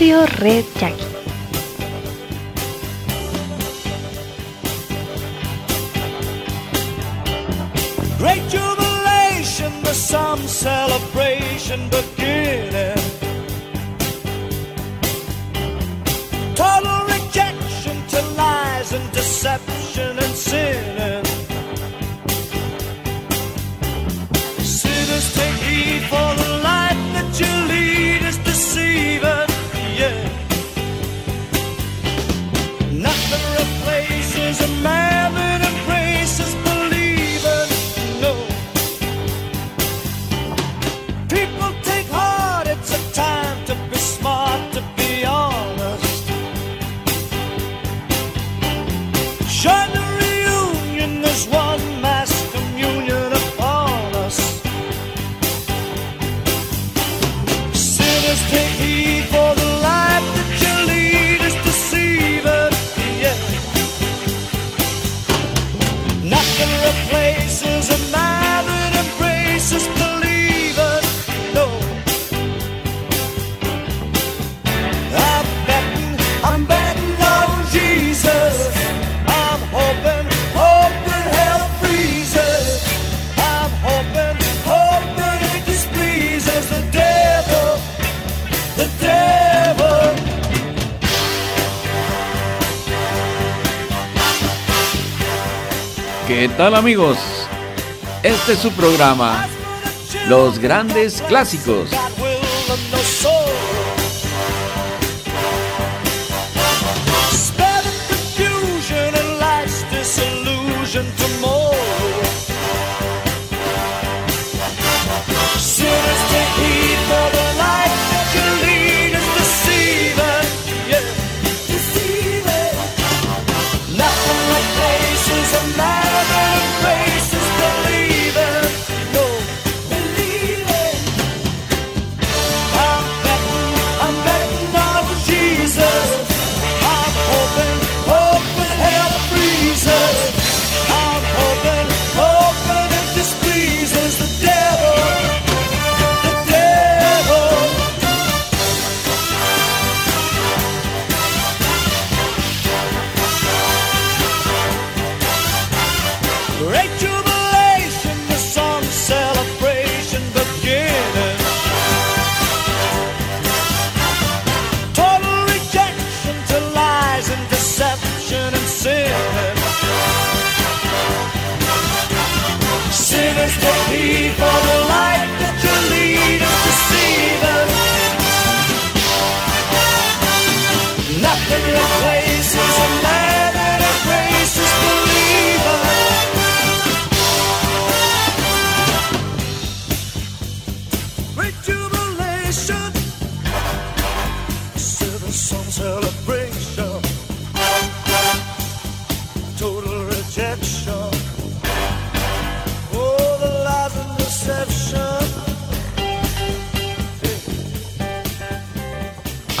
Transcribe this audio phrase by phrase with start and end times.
[0.00, 1.09] Radio Red Jackie.
[96.90, 97.18] Amigos?
[98.24, 99.46] Este es su programa,
[100.28, 101.88] Los Grandes Clásicos.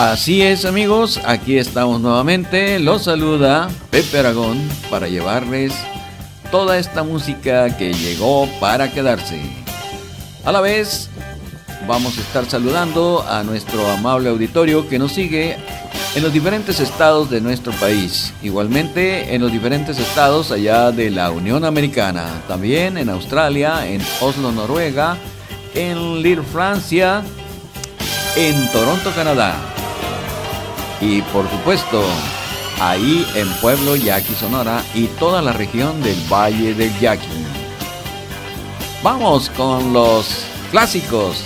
[0.00, 2.78] Así es amigos, aquí estamos nuevamente.
[2.78, 5.74] Los saluda Pepe Aragón para llevarles
[6.50, 9.42] toda esta música que llegó para quedarse.
[10.42, 11.10] A la vez,
[11.86, 15.58] vamos a estar saludando a nuestro amable auditorio que nos sigue
[16.14, 18.32] en los diferentes estados de nuestro país.
[18.42, 22.40] Igualmente en los diferentes estados allá de la Unión Americana.
[22.48, 25.18] También en Australia, en Oslo, Noruega,
[25.74, 27.22] en Lille, Francia,
[28.34, 29.69] en Toronto, Canadá.
[31.00, 32.02] Y por supuesto,
[32.80, 37.26] ahí en Pueblo Yaqui, Sonora y toda la región del Valle del Yaqui.
[39.02, 41.42] Vamos con los clásicos.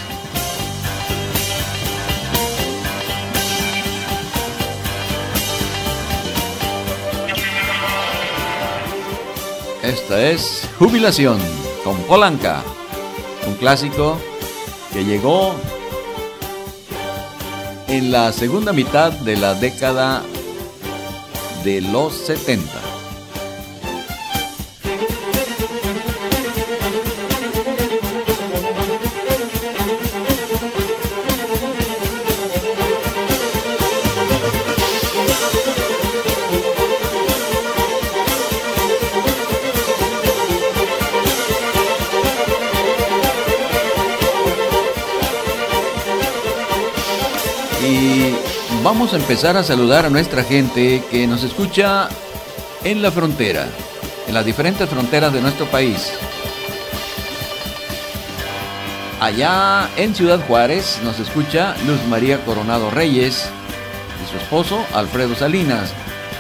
[9.83, 11.39] Esta es Jubilación
[11.85, 12.63] con Polanca,
[13.47, 14.19] un clásico
[14.93, 15.55] que llegó
[17.89, 20.23] en la segunda mitad de la década
[21.65, 22.94] de los 70.
[49.05, 52.09] Vamos a empezar a saludar a nuestra gente que nos escucha
[52.85, 53.69] en la frontera,
[54.27, 56.11] en las diferentes fronteras de nuestro país.
[59.21, 63.47] Allá en Ciudad Juárez nos escucha Luz María Coronado Reyes
[64.25, 65.93] y su esposo Alfredo Salinas.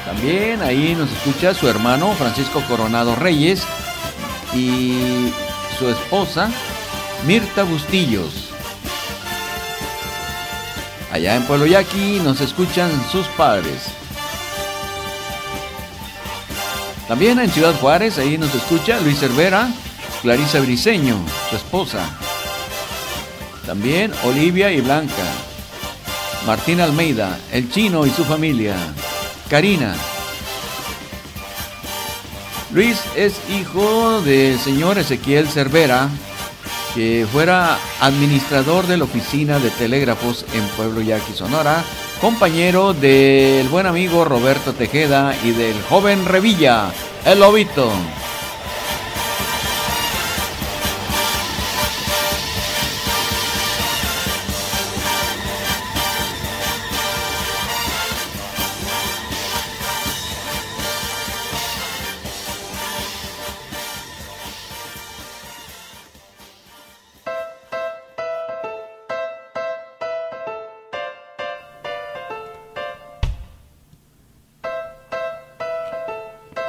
[0.06, 3.62] También ahí nos escucha su hermano Francisco Coronado Reyes
[4.54, 5.30] y
[5.78, 6.48] su esposa
[7.26, 8.43] Mirta Bustillos.
[11.14, 13.84] Allá en Pueblo Yaqui nos escuchan sus padres.
[17.06, 19.68] También en Ciudad Juárez, ahí nos escucha Luis Cervera,
[20.22, 21.14] Clarisa Briseño,
[21.48, 22.04] su esposa.
[23.64, 25.22] También Olivia y Blanca.
[26.48, 28.74] Martín Almeida, el chino y su familia.
[29.48, 29.94] Karina.
[32.72, 36.08] Luis es hijo del señor Ezequiel Cervera,
[36.94, 41.82] que fuera administrador de la oficina de telégrafos en Pueblo Yaqui, Sonora,
[42.20, 46.92] compañero del buen amigo Roberto Tejeda y del joven Revilla,
[47.26, 47.90] el Lobito.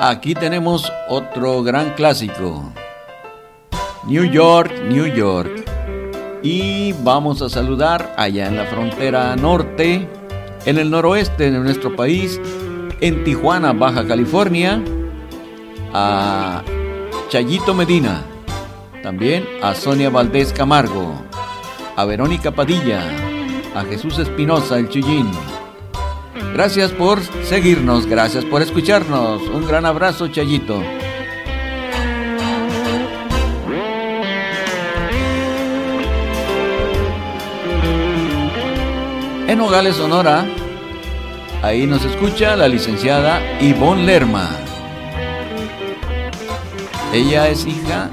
[0.07, 2.71] Aquí tenemos otro gran clásico.
[4.05, 5.65] New York, New York.
[6.43, 10.07] Y vamos a saludar allá en la frontera norte,
[10.67, 12.39] en el noroeste de nuestro país,
[13.01, 14.79] en Tijuana, Baja California,
[15.91, 16.61] a
[17.29, 18.21] Chayito Medina,
[19.01, 21.15] también a Sonia Valdés Camargo,
[21.95, 23.01] a Verónica Padilla,
[23.73, 25.31] a Jesús Espinosa, el Chuyín
[26.55, 29.41] Gracias por seguirnos, gracias por escucharnos.
[29.41, 30.81] Un gran abrazo, Chayito.
[39.49, 40.45] En Nogales, Sonora,
[41.61, 44.49] ahí nos escucha la licenciada Ivonne Lerma.
[47.11, 48.09] Ella es hija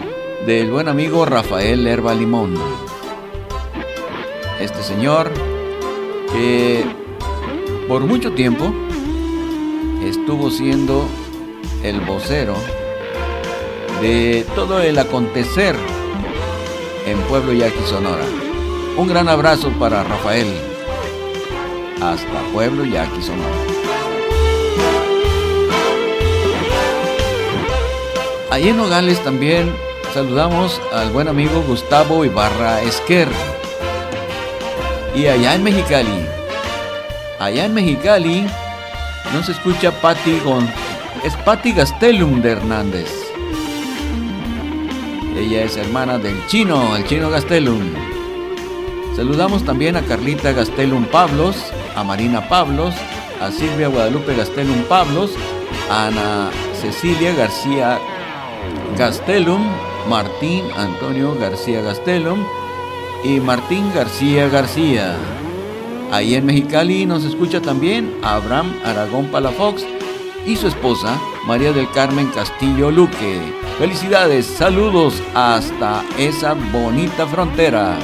[0.47, 2.57] del buen amigo Rafael Lerba Limón.
[4.59, 5.31] Este señor
[6.33, 7.02] que
[7.93, 8.73] por mucho tiempo
[10.03, 11.07] estuvo siendo
[11.83, 12.55] el vocero
[14.01, 15.77] de todo el acontecer
[17.07, 18.25] en Pueblo Yaqui, Sonora.
[18.97, 20.47] Un gran abrazo para Rafael.
[22.01, 23.57] Hasta Pueblo Yaqui, Sonora.
[28.51, 29.71] Allí en Nogales también
[30.15, 33.29] saludamos al buen amigo Gustavo Ibarra Esquer.
[35.15, 36.42] Y allá en Mexicali
[37.43, 38.47] allá en Mexicali
[39.33, 40.69] no se escucha Patti Gon
[41.25, 43.09] es Patti Gastelum de Hernández.
[45.37, 47.81] Ella es hermana del chino, el chino Gastelum.
[49.17, 51.57] Saludamos también a Carlita Gastelum Pablos,
[51.97, 52.95] a Marina Pablos,
[53.41, 55.33] a Silvia Guadalupe Gastelum Pablos,
[55.91, 56.51] a Ana
[56.81, 57.99] Cecilia García
[58.97, 59.65] Gastelum,
[60.09, 62.45] Martín Antonio García Gastelum
[63.25, 65.17] y Martín García García.
[66.13, 69.83] Ahí en Mexicali nos escucha también Abraham Aragón Palafox
[70.47, 73.41] y su esposa María del Carmen Castillo Luque.
[73.79, 77.97] Felicidades, saludos hasta esa bonita frontera.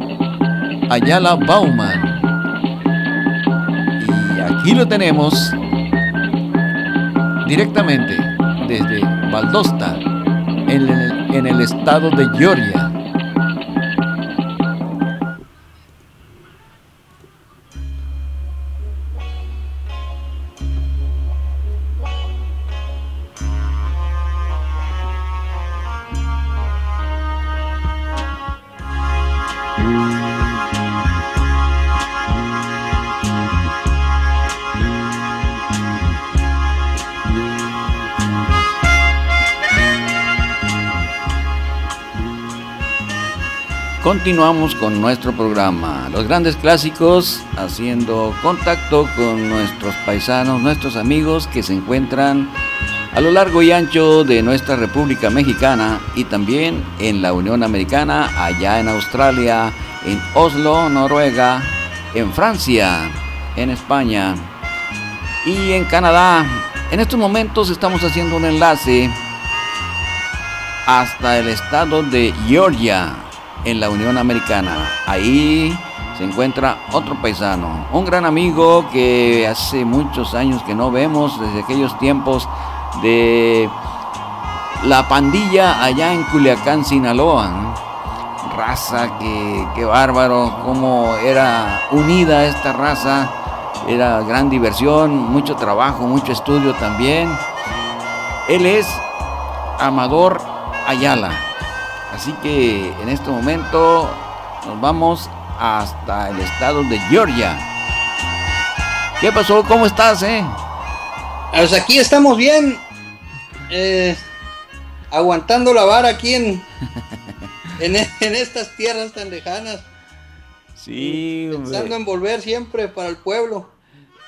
[0.89, 2.01] Ayala Bauman.
[4.35, 5.53] Y aquí lo tenemos
[7.47, 8.17] directamente
[8.67, 9.95] desde Valdosta,
[10.67, 12.86] en el, en el estado de Georgia.
[44.27, 51.63] Continuamos con nuestro programa, los grandes clásicos, haciendo contacto con nuestros paisanos, nuestros amigos que
[51.63, 52.49] se encuentran
[53.13, 58.29] a lo largo y ancho de nuestra República Mexicana y también en la Unión Americana,
[58.37, 59.71] allá en Australia,
[60.05, 61.63] en Oslo, Noruega,
[62.13, 63.09] en Francia,
[63.55, 64.35] en España
[65.45, 66.45] y en Canadá.
[66.91, 69.09] En estos momentos estamos haciendo un enlace
[70.85, 73.15] hasta el estado de Georgia,
[73.67, 74.89] en la Unión Americana.
[75.05, 75.77] Ahí
[76.17, 81.59] se encuentra otro paisano, un gran amigo que hace muchos años que no vemos, desde
[81.59, 82.47] aquellos tiempos
[83.01, 83.69] de
[84.85, 87.73] la pandilla allá en Culiacán, Sinaloa.
[88.55, 93.29] Raza, que, bárbaro, cómo era unida esta raza,
[93.87, 97.29] era gran diversión, mucho trabajo, mucho estudio también.
[98.47, 98.87] Él es
[99.79, 100.41] Amador
[100.87, 101.46] Ayala.
[102.17, 104.09] Así que en este momento
[104.65, 107.55] nos vamos hasta el estado de Georgia.
[109.21, 109.63] ¿Qué pasó?
[109.63, 110.43] ¿Cómo estás, eh?
[111.51, 112.77] Pues aquí estamos bien.
[113.69, 114.15] eh,
[115.11, 116.63] aguantando la vara aquí en,
[117.79, 119.81] en, en estas tierras tan lejanas.
[120.73, 121.95] Sí, Pensando hombre.
[121.97, 123.69] en volver siempre para el pueblo.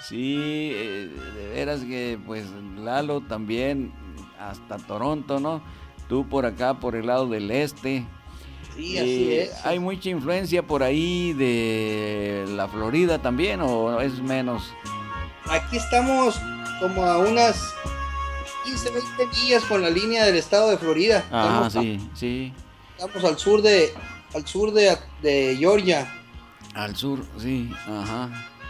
[0.08, 2.46] Sí, eh, de veras que pues
[2.78, 3.92] Lalo también
[4.40, 5.62] hasta Toronto, ¿no?
[6.10, 8.06] Tú por acá, por el lado del este.
[8.76, 9.66] Sí, así Eh, es.
[9.66, 14.74] ¿Hay mucha influencia por ahí de la Florida también o es menos?
[15.50, 16.40] Aquí estamos
[16.82, 17.74] como a unas
[18.66, 21.26] 15, 20 millas con la línea del estado de Florida.
[21.32, 22.54] Ah, estamos, sí, sí.
[22.98, 23.94] estamos al sur de
[24.34, 26.12] al sur de, de Georgia.
[26.74, 28.30] Al sur, sí, ajá.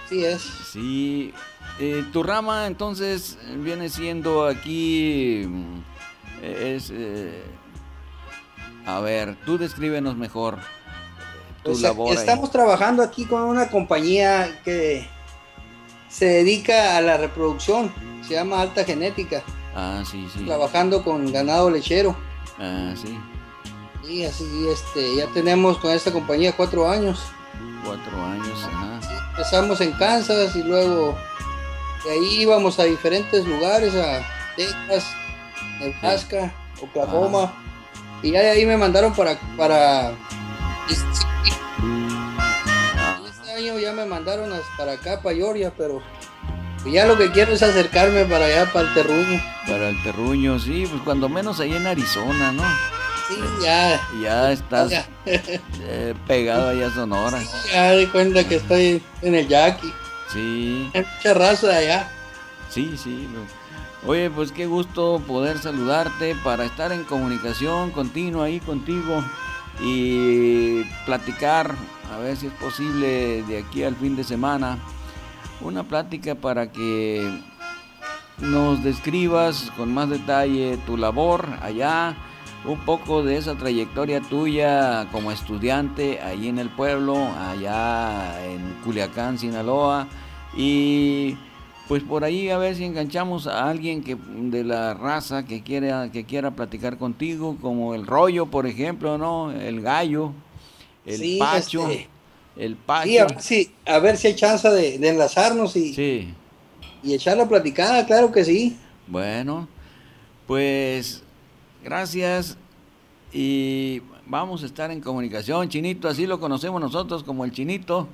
[0.09, 0.41] Sí es.
[0.73, 1.33] Sí.
[1.79, 5.47] Eh, tu rama entonces viene siendo aquí...
[6.41, 6.91] Es...
[6.93, 7.43] eh,
[8.85, 10.57] a ver, tú descríbenos mejor
[11.63, 12.09] tu Pues, ahí.
[12.15, 15.07] estamos trabajando aquí con una compañía que
[16.09, 17.93] se dedica a la reproducción.
[18.27, 19.43] Se llama Alta Genética.
[19.75, 20.45] Ah, sí, sí.
[20.45, 22.15] Trabajando con ganado lechero.
[22.57, 23.17] Ah, sí.
[24.07, 27.21] Y así, este, ya tenemos con esta compañía cuatro años.
[27.85, 28.99] Cuatro años, ajá.
[29.31, 31.15] Empezamos en Kansas y luego
[32.03, 34.25] de ahí íbamos a diferentes lugares, a
[34.55, 35.05] Texas,
[35.79, 37.53] Nebraska, Oklahoma.
[38.21, 40.11] Y ya de ahí me mandaron para, para
[40.89, 40.93] Y
[43.29, 46.01] este año ya me mandaron hasta para acá, para Georgia, pero
[46.85, 49.41] ya lo que quiero es acercarme para allá, para el terruño.
[49.67, 52.63] para el terruño, sí, pues cuando menos ahí en Arizona, ¿no?
[53.27, 57.39] Sí, ya, Ya estás ya, eh, pegado allá a Sonora.
[57.71, 59.93] ya di cuenta que estoy en el Jackie.
[60.33, 62.09] Sí, Hay mucha raza de allá.
[62.69, 63.27] sí, sí.
[64.07, 69.21] Oye, pues qué gusto poder saludarte para estar en comunicación continua ahí contigo
[69.81, 71.75] y platicar,
[72.09, 74.79] a ver si es posible de aquí al fin de semana,
[75.59, 77.29] una plática para que
[78.37, 82.15] nos describas con más detalle tu labor allá,
[82.63, 89.37] un poco de esa trayectoria tuya como estudiante ahí en el pueblo, allá en Culiacán,
[89.37, 90.07] Sinaloa,
[90.55, 91.37] y
[91.89, 96.09] pues por ahí a ver si enganchamos a alguien que de la raza que quiera
[96.11, 99.51] que quiera platicar contigo, como el rollo, por ejemplo, ¿no?
[99.51, 100.31] El gallo,
[101.05, 102.07] el Sí, pacho, este,
[102.57, 103.09] el pacho.
[103.09, 106.33] Sí, a ver si, a ver si hay chance de, de enlazarnos y, Sí.
[107.03, 108.77] y echar la platicada, claro que sí.
[109.07, 109.67] Bueno,
[110.47, 111.23] pues
[111.83, 112.55] gracias
[113.33, 118.07] y vamos a estar en comunicación, Chinito, así lo conocemos nosotros como el Chinito.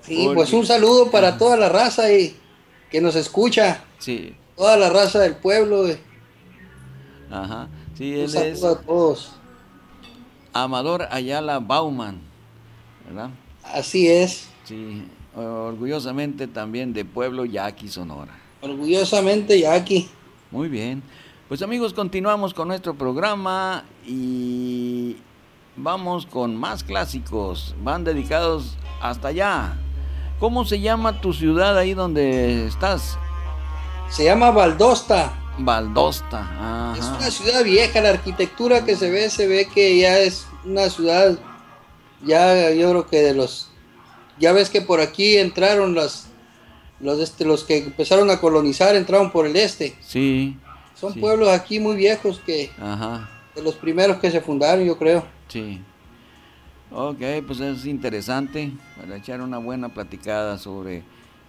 [0.00, 2.34] Sí, Porque- pues un saludo para toda la raza y
[2.92, 5.84] que nos escucha, Sí, toda la raza del pueblo.
[7.30, 7.68] ajá.
[7.96, 9.32] Sí, Un él es a todos.
[10.52, 12.20] Amador Ayala Bauman,
[13.06, 13.30] ¿verdad?
[13.64, 14.48] Así es.
[14.64, 18.38] Sí, orgullosamente también de Pueblo Yaqui, Sonora.
[18.60, 20.08] Orgullosamente Jackie.
[20.50, 21.02] Muy bien.
[21.48, 25.16] Pues amigos, continuamos con nuestro programa y
[25.76, 27.74] vamos con más clásicos.
[27.82, 29.78] Van dedicados hasta allá.
[30.42, 33.16] ¿Cómo se llama tu ciudad ahí donde estás?
[34.10, 35.32] Se llama Valdosta.
[35.56, 36.40] Valdosta.
[36.98, 37.16] Es Ajá.
[37.18, 41.38] una ciudad vieja, la arquitectura que se ve, se ve que ya es una ciudad,
[42.26, 43.68] ya yo creo que de los,
[44.40, 46.26] ya ves que por aquí entraron las,
[46.98, 49.94] los, este, los que empezaron a colonizar, entraron por el este.
[50.00, 50.58] Sí.
[51.00, 51.20] Son Sí.
[51.20, 53.30] pueblos aquí muy viejos que, Ajá.
[53.54, 55.24] de los primeros que se fundaron, yo creo.
[55.46, 55.80] Sí.
[56.94, 61.02] Ok, pues es interesante para echar una buena platicada sobre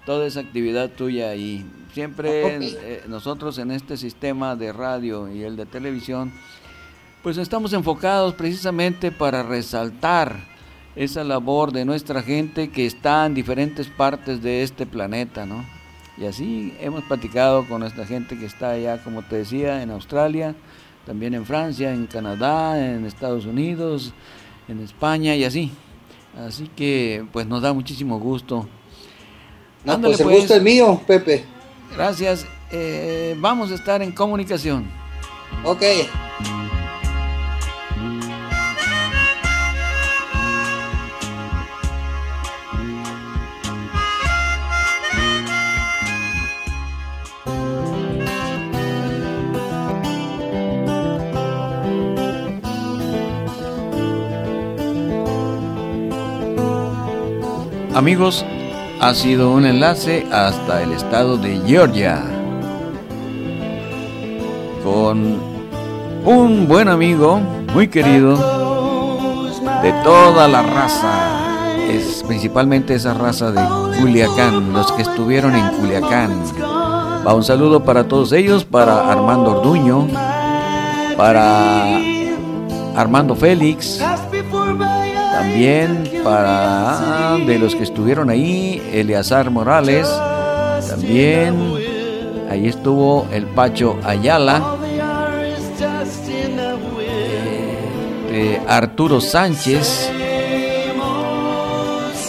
[0.06, 5.58] toda esa actividad tuya y siempre eh, nosotros en este sistema de radio y el
[5.58, 6.32] de televisión
[7.24, 10.46] pues estamos enfocados precisamente para resaltar
[10.96, 15.66] esa labor de nuestra gente que está en diferentes partes de este planeta, ¿no?
[16.18, 20.56] Y así hemos platicado con nuestra gente que está allá, como te decía, en Australia,
[21.06, 24.14] también en Francia, en Canadá, en Estados Unidos,
[24.68, 25.72] en España y así.
[26.38, 28.68] Así que pues nos da muchísimo gusto.
[29.86, 30.38] No, Ándale, pues el pues.
[30.40, 31.46] gusto es mío, Pepe.
[31.96, 32.46] Gracias.
[32.72, 34.86] eh, vamos a estar en comunicación.
[35.64, 35.84] Ok.
[57.96, 58.44] Amigos,
[59.00, 62.24] ha sido un enlace hasta el estado de Georgia
[64.84, 65.38] con
[66.26, 67.40] un buen amigo,
[67.72, 68.36] muy querido,
[69.84, 73.62] de toda la raza, es principalmente esa raza de
[74.00, 76.42] Culiacán, los que estuvieron en Culiacán.
[77.26, 80.08] Va un saludo para todos ellos, para Armando Orduño,
[81.16, 82.00] para
[82.96, 84.00] Armando Félix,
[85.32, 90.08] también para de los que estuvieron ahí, Eleazar Morales,
[90.90, 91.56] también
[92.50, 94.76] ahí estuvo el Pacho Ayala,
[98.30, 100.12] eh, Arturo Sánchez,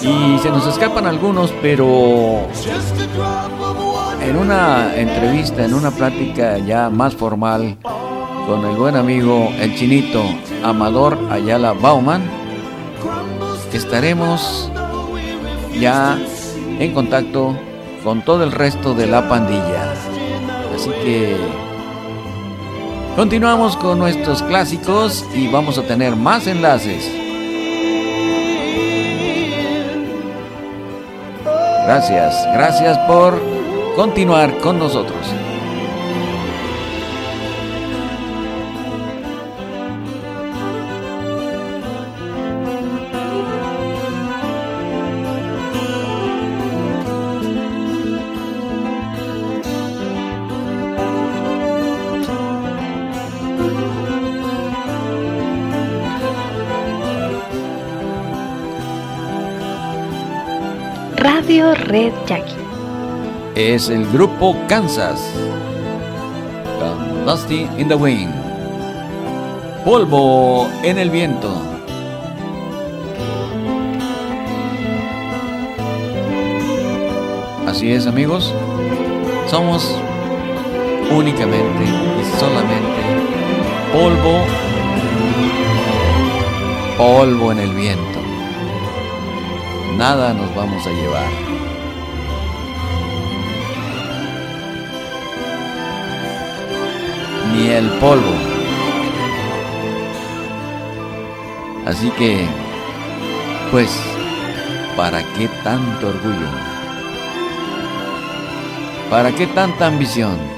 [0.03, 2.49] y se nos escapan algunos, pero
[4.23, 7.77] en una entrevista, en una plática ya más formal
[8.47, 10.23] con el buen amigo el chinito
[10.63, 12.44] Amador Ayala Bauman,
[13.77, 14.71] estaremos
[15.79, 16.19] ya
[16.79, 17.57] en contacto
[18.03, 19.93] con todo el resto de la pandilla.
[20.75, 21.37] Así que
[23.17, 27.11] continuamos con nuestros clásicos y vamos a tener más enlaces.
[31.85, 33.41] Gracias, gracias por
[33.95, 35.44] continuar con nosotros.
[61.95, 62.57] Jackie.
[63.55, 65.21] Es el grupo Kansas.
[67.25, 68.35] Dusty in the Wind.
[69.85, 71.49] Polvo en el viento.
[77.69, 78.53] Así es amigos,
[79.49, 79.97] somos
[81.11, 83.03] únicamente y solamente
[83.93, 84.45] polvo,
[86.99, 88.19] polvo en el viento.
[89.97, 91.54] Nada nos vamos a llevar.
[97.71, 98.35] El polvo.
[101.87, 102.47] Así que,
[103.71, 103.91] pues,
[104.97, 106.49] ¿para qué tanto orgullo?
[109.11, 110.55] ¿Para qué tanta ambición?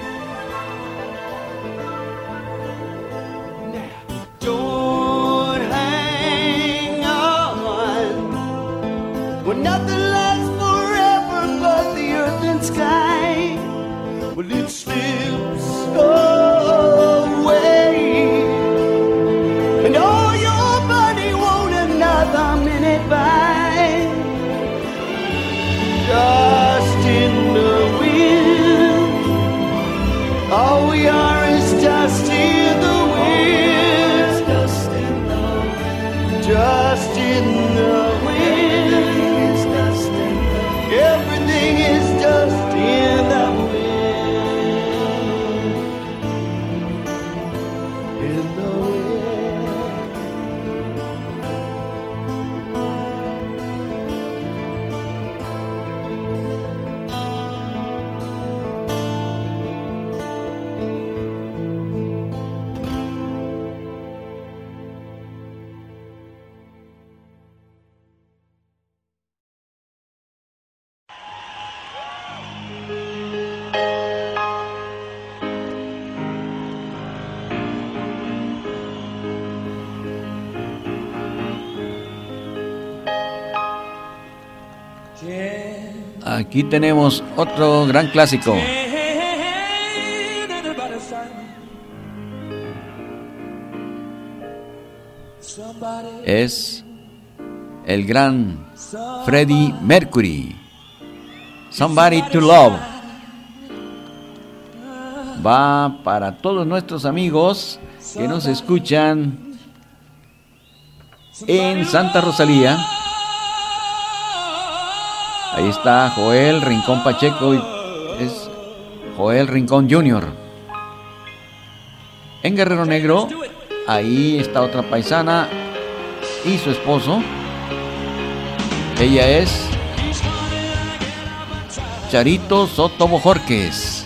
[86.57, 88.57] Aquí tenemos otro gran clásico.
[96.25, 96.83] Es
[97.85, 98.71] el gran
[99.27, 100.57] Freddie Mercury.
[101.69, 102.81] Somebody to Love.
[105.47, 107.79] Va para todos nuestros amigos
[108.14, 109.59] que nos escuchan
[111.47, 112.95] en Santa Rosalía.
[115.52, 117.54] Ahí está Joel Rincón Pacheco.
[118.18, 118.50] Es
[119.16, 120.26] Joel Rincón Jr.
[122.42, 123.28] En Guerrero Negro,
[123.88, 125.48] ahí está otra paisana
[126.44, 127.22] y su esposo.
[129.00, 129.68] Ella es
[132.11, 134.04] Charito Soto Bojorques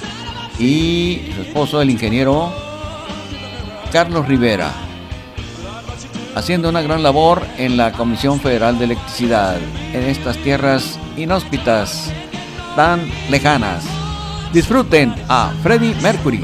[0.59, 2.53] y su esposo, el ingeniero
[3.92, 4.70] Carlos Rivera,
[6.37, 9.57] haciendo una gran labor en la Comisión Federal de Electricidad
[9.92, 12.12] en estas tierras inhóspitas
[12.77, 13.85] tan lejanas.
[14.53, 16.42] Disfruten a Freddie Mercury.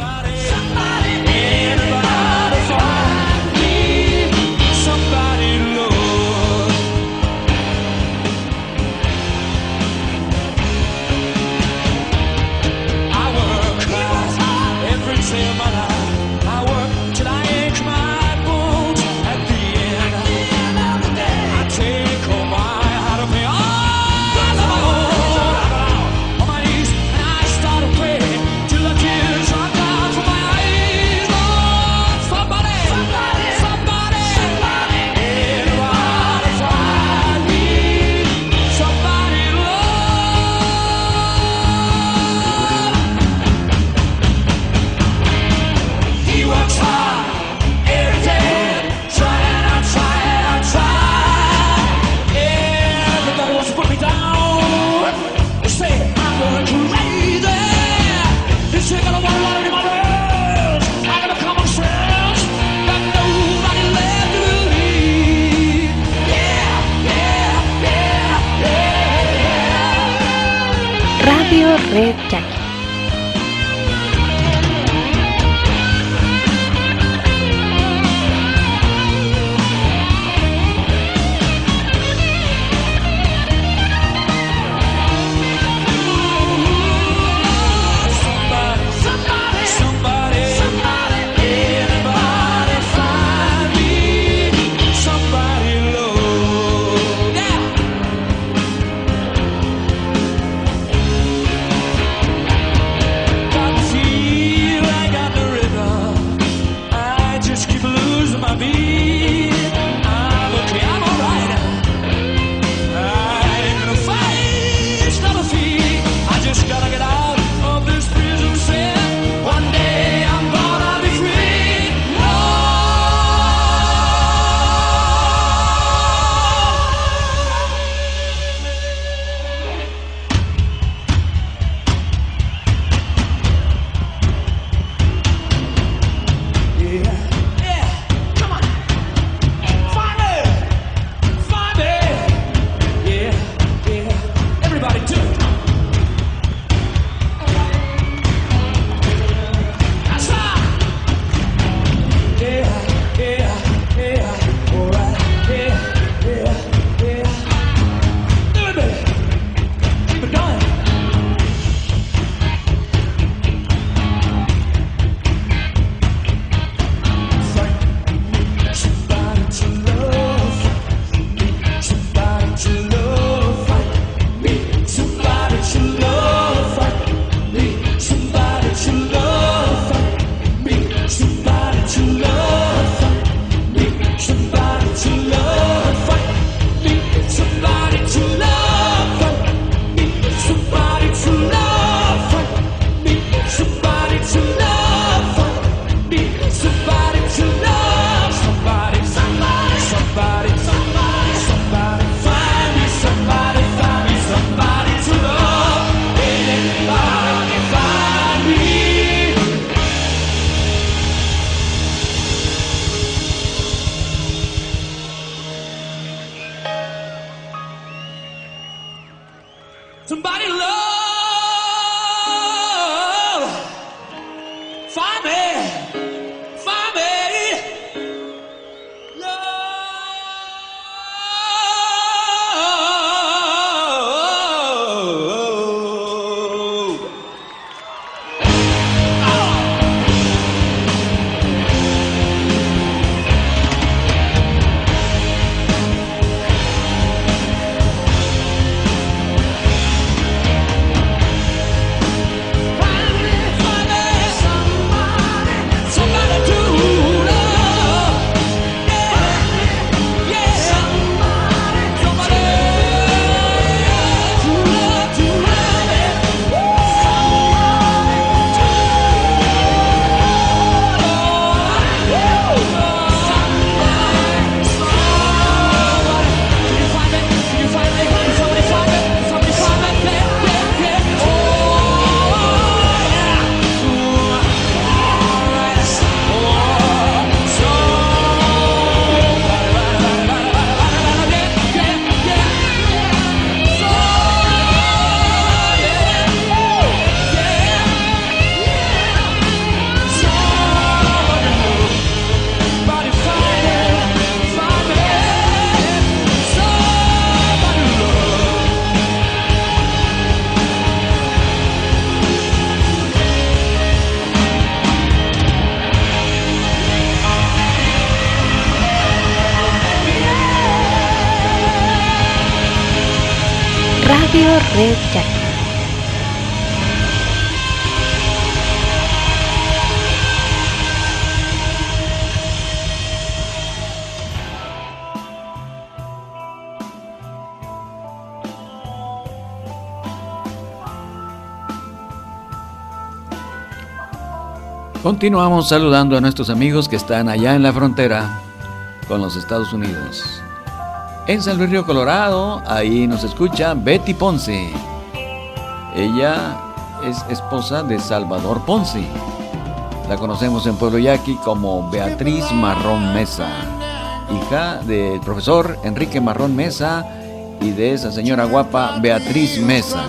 [345.07, 348.42] Continuamos saludando a nuestros amigos que están allá en la frontera
[349.07, 350.42] con los Estados Unidos.
[351.28, 354.68] En San Luis Río Colorado, ahí nos escucha Betty Ponce.
[355.94, 356.57] Ella
[357.04, 359.07] es esposa de Salvador Ponce.
[360.09, 363.46] La conocemos en Pueblo Yaqui como Beatriz Marrón Mesa,
[364.34, 367.07] hija del profesor Enrique Marrón Mesa
[367.61, 370.02] y de esa señora guapa Beatriz Mesa.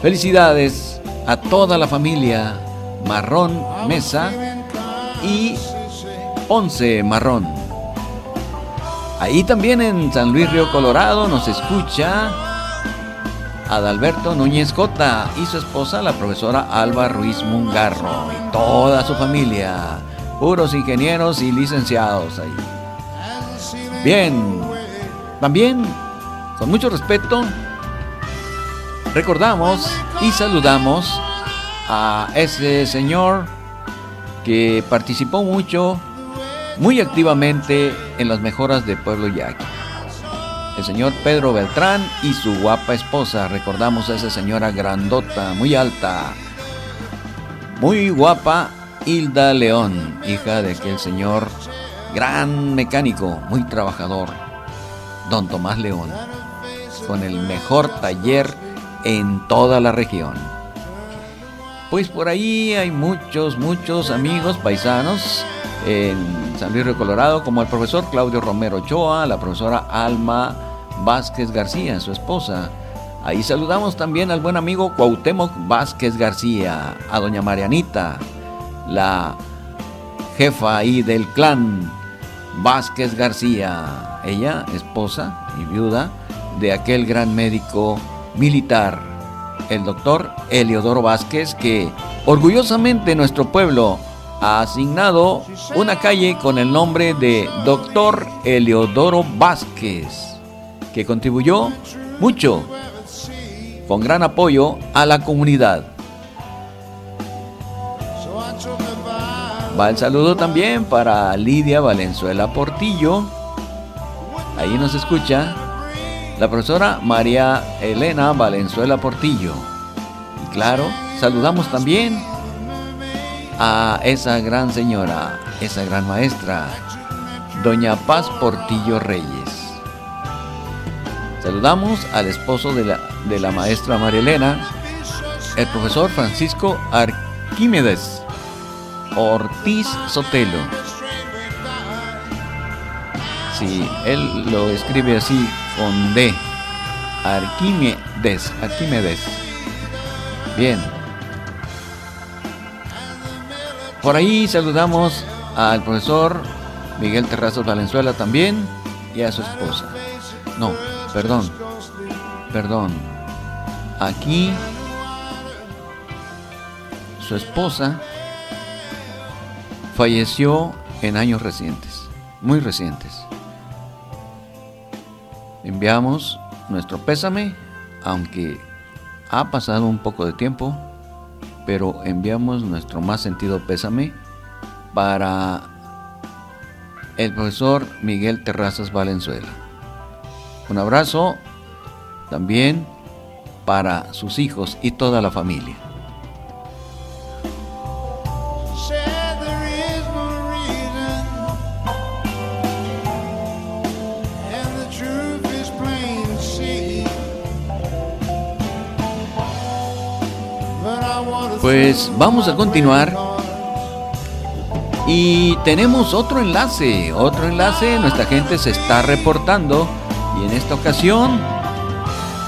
[0.00, 2.65] Felicidades a toda la familia
[3.06, 4.30] Marrón Mesa
[5.22, 5.56] y
[6.48, 7.46] Ponce Marrón.
[9.20, 12.30] Ahí también en San Luis Río Colorado nos escucha
[13.68, 19.98] Adalberto Núñez Cota y su esposa, la profesora Alba Ruiz Mungarro, y toda su familia,
[20.38, 22.54] puros ingenieros y licenciados ahí.
[24.04, 24.60] Bien,
[25.40, 25.84] también,
[26.58, 27.42] con mucho respeto,
[29.14, 29.90] recordamos
[30.20, 31.20] y saludamos
[31.88, 33.46] a ese señor
[34.44, 36.00] que participó mucho,
[36.78, 39.64] muy activamente en las mejoras de Pueblo Yaqui.
[40.78, 46.34] El señor Pedro Beltrán y su guapa esposa, recordamos a esa señora grandota, muy alta,
[47.80, 48.70] muy guapa,
[49.06, 51.48] Hilda León, hija de aquel señor
[52.14, 54.28] gran mecánico, muy trabajador,
[55.30, 56.10] don Tomás León,
[57.06, 58.52] con el mejor taller
[59.04, 60.55] en toda la región.
[61.96, 65.46] Pues por ahí hay muchos, muchos amigos paisanos
[65.86, 66.18] en
[66.58, 70.54] San Luis Río Colorado, como el profesor Claudio Romero Ochoa, la profesora Alma
[71.04, 72.68] Vázquez García, su esposa.
[73.24, 78.18] Ahí saludamos también al buen amigo Cuauhtémoc Vázquez García, a doña Marianita,
[78.86, 79.34] la
[80.36, 81.90] jefa ahí del clan
[82.58, 86.10] Vázquez García, ella esposa y viuda
[86.60, 87.98] de aquel gran médico
[88.34, 89.15] militar,
[89.70, 91.90] el doctor Eliodoro Vázquez, que
[92.24, 93.98] orgullosamente nuestro pueblo
[94.40, 95.44] ha asignado
[95.74, 100.36] una calle con el nombre de Doctor Eliodoro Vázquez,
[100.92, 101.70] que contribuyó
[102.20, 102.62] mucho,
[103.88, 105.84] con gran apoyo a la comunidad.
[109.78, 113.24] Va el saludo también para Lidia Valenzuela Portillo.
[114.58, 115.54] Ahí nos escucha
[116.38, 119.54] la profesora María Elena Valenzuela Portillo.
[120.44, 120.84] Y claro,
[121.18, 122.22] saludamos también
[123.58, 126.68] a esa gran señora, esa gran maestra,
[127.64, 129.72] doña Paz Portillo Reyes.
[131.42, 134.68] Saludamos al esposo de la, de la maestra María Elena,
[135.56, 138.22] el profesor Francisco Arquímedes
[139.16, 140.58] Ortiz Sotelo.
[143.58, 146.34] Sí, él lo escribe así con D.
[147.24, 149.20] Arquímedes, Arquímedes.
[150.56, 150.78] Bien.
[154.02, 155.24] Por ahí saludamos
[155.56, 156.40] al profesor
[157.00, 158.66] Miguel Terrazos Valenzuela también
[159.14, 159.86] y a su esposa.
[160.58, 160.72] No,
[161.12, 161.50] perdón,
[162.52, 162.92] perdón.
[163.98, 164.52] Aquí
[167.26, 168.00] su esposa
[169.96, 170.72] falleció
[171.02, 172.02] en años recientes,
[172.40, 173.26] muy recientes.
[175.66, 176.38] Enviamos
[176.68, 177.52] nuestro pésame,
[178.04, 178.56] aunque
[179.30, 180.76] ha pasado un poco de tiempo,
[181.66, 184.12] pero enviamos nuestro más sentido pésame
[184.94, 185.64] para
[187.16, 189.48] el profesor Miguel Terrazas Valenzuela.
[190.68, 191.34] Un abrazo
[192.30, 192.86] también
[193.64, 195.74] para sus hijos y toda la familia.
[211.66, 213.12] Pues vamos a continuar
[215.08, 219.88] y tenemos otro enlace, otro enlace, nuestra gente se está reportando
[220.40, 221.40] y en esta ocasión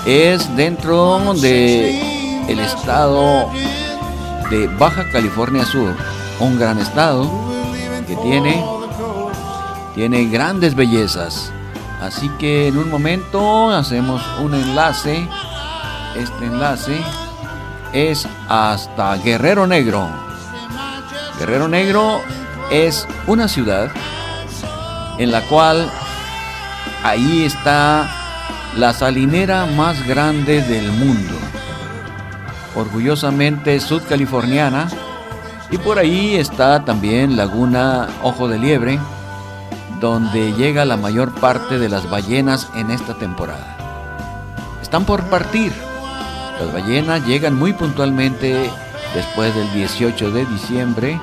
[0.06, 3.50] es dentro de el estado
[4.50, 5.96] de Baja California Sur,
[6.38, 7.28] un gran estado
[8.06, 8.64] que tiene
[9.96, 11.50] tiene grandes bellezas.
[12.00, 15.28] Así que en un momento hacemos un enlace.
[16.16, 17.02] Este enlace
[17.92, 20.08] es hasta Guerrero Negro.
[21.38, 22.20] Guerrero Negro
[22.70, 23.90] es una ciudad
[25.18, 25.90] en la cual
[27.02, 28.08] ahí está
[28.76, 31.34] la salinera más grande del mundo,
[32.74, 34.88] orgullosamente sudcaliforniana,
[35.70, 38.98] y por ahí está también Laguna Ojo de Liebre,
[40.00, 43.76] donde llega la mayor parte de las ballenas en esta temporada.
[44.80, 45.87] Están por partir.
[46.60, 48.70] Las ballenas llegan muy puntualmente
[49.14, 51.20] después del 18 de diciembre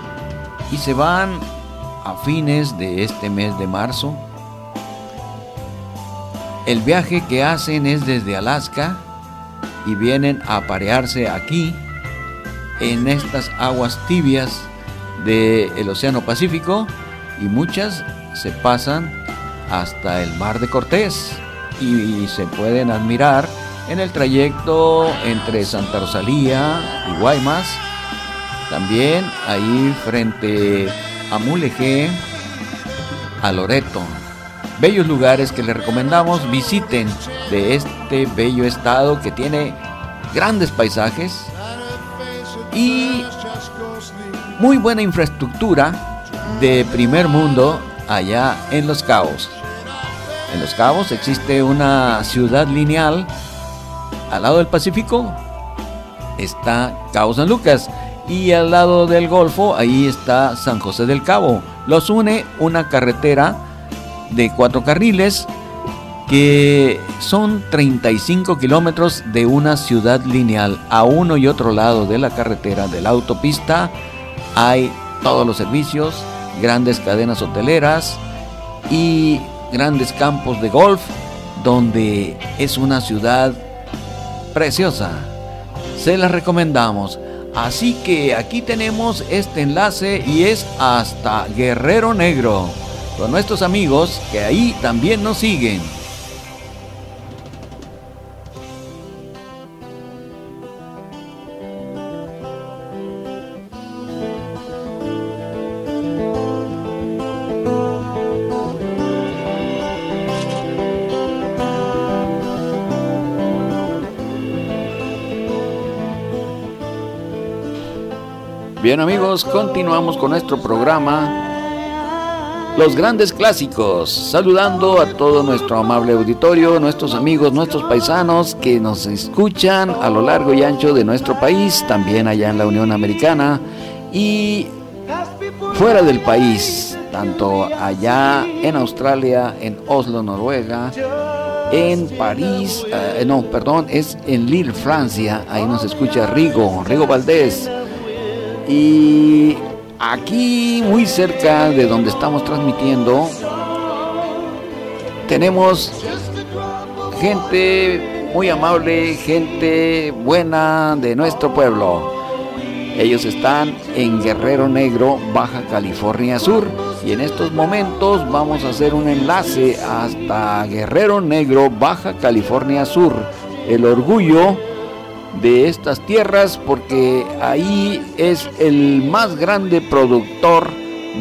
[0.72, 1.40] y se van
[2.06, 4.16] a fines de este mes de marzo.
[6.66, 8.98] El viaje que hacen es desde Alaska
[9.86, 11.76] y vienen a aparearse aquí
[12.80, 14.62] en estas aguas tibias
[15.26, 16.88] del Océano Pacífico
[17.42, 18.04] y muchas
[18.42, 19.12] se pasan
[19.70, 21.34] hasta el Mar de Cortés
[21.82, 23.48] y se pueden admirar
[23.90, 27.68] en el trayecto entre Santa Rosalía y Guaymas,
[28.70, 30.88] también ahí frente
[31.32, 32.10] a Mulegé,
[33.42, 34.02] a Loreto.
[34.80, 37.08] Bellos lugares que les recomendamos visiten
[37.50, 39.74] de este bello estado que tiene
[40.34, 41.46] grandes paisajes
[42.74, 43.24] y
[44.60, 46.24] muy buena infraestructura
[46.60, 49.50] de primer mundo allá en Los Cabos.
[50.54, 53.26] En Los Cabos existe una ciudad lineal.
[54.32, 55.32] Al lado del Pacífico
[56.38, 57.90] está Cabo San Lucas
[58.28, 61.62] y al lado del Golfo ahí está San José del Cabo.
[61.88, 63.56] Los une una carretera
[64.32, 65.48] de cuatro carriles
[66.30, 70.80] que son 35 kilómetros de una ciudad lineal.
[70.90, 73.92] A uno y otro lado de la carretera de la autopista
[74.56, 76.16] hay todos los servicios,
[76.62, 78.18] grandes cadenas hoteleras
[78.90, 79.40] y
[79.72, 81.02] grandes campos de golf,
[81.64, 83.54] donde es una ciudad
[84.56, 85.12] preciosa.
[86.02, 87.20] Se las recomendamos.
[87.54, 92.70] Así que aquí tenemos este enlace y es hasta Guerrero Negro,
[93.18, 95.82] con nuestros amigos que ahí también nos siguen.
[118.96, 121.28] Bien amigos, continuamos con nuestro programa
[122.78, 129.06] Los grandes clásicos, saludando a todo nuestro amable auditorio, nuestros amigos, nuestros paisanos que nos
[129.06, 133.60] escuchan a lo largo y ancho de nuestro país, también allá en la Unión Americana
[134.14, 134.68] y
[135.74, 140.94] fuera del país, tanto allá en Australia, en Oslo, Noruega,
[141.74, 147.70] en París, eh, no, perdón, es en Lille, Francia, ahí nos escucha Rigo, Rigo Valdés.
[148.68, 149.58] Y
[150.00, 153.30] aquí, muy cerca de donde estamos transmitiendo,
[155.28, 155.92] tenemos
[157.20, 162.14] gente muy amable, gente buena de nuestro pueblo.
[162.98, 166.68] Ellos están en Guerrero Negro, Baja California Sur.
[167.06, 173.14] Y en estos momentos vamos a hacer un enlace hasta Guerrero Negro, Baja California Sur.
[173.68, 174.58] El orgullo
[175.42, 180.70] de estas tierras porque ahí es el más grande productor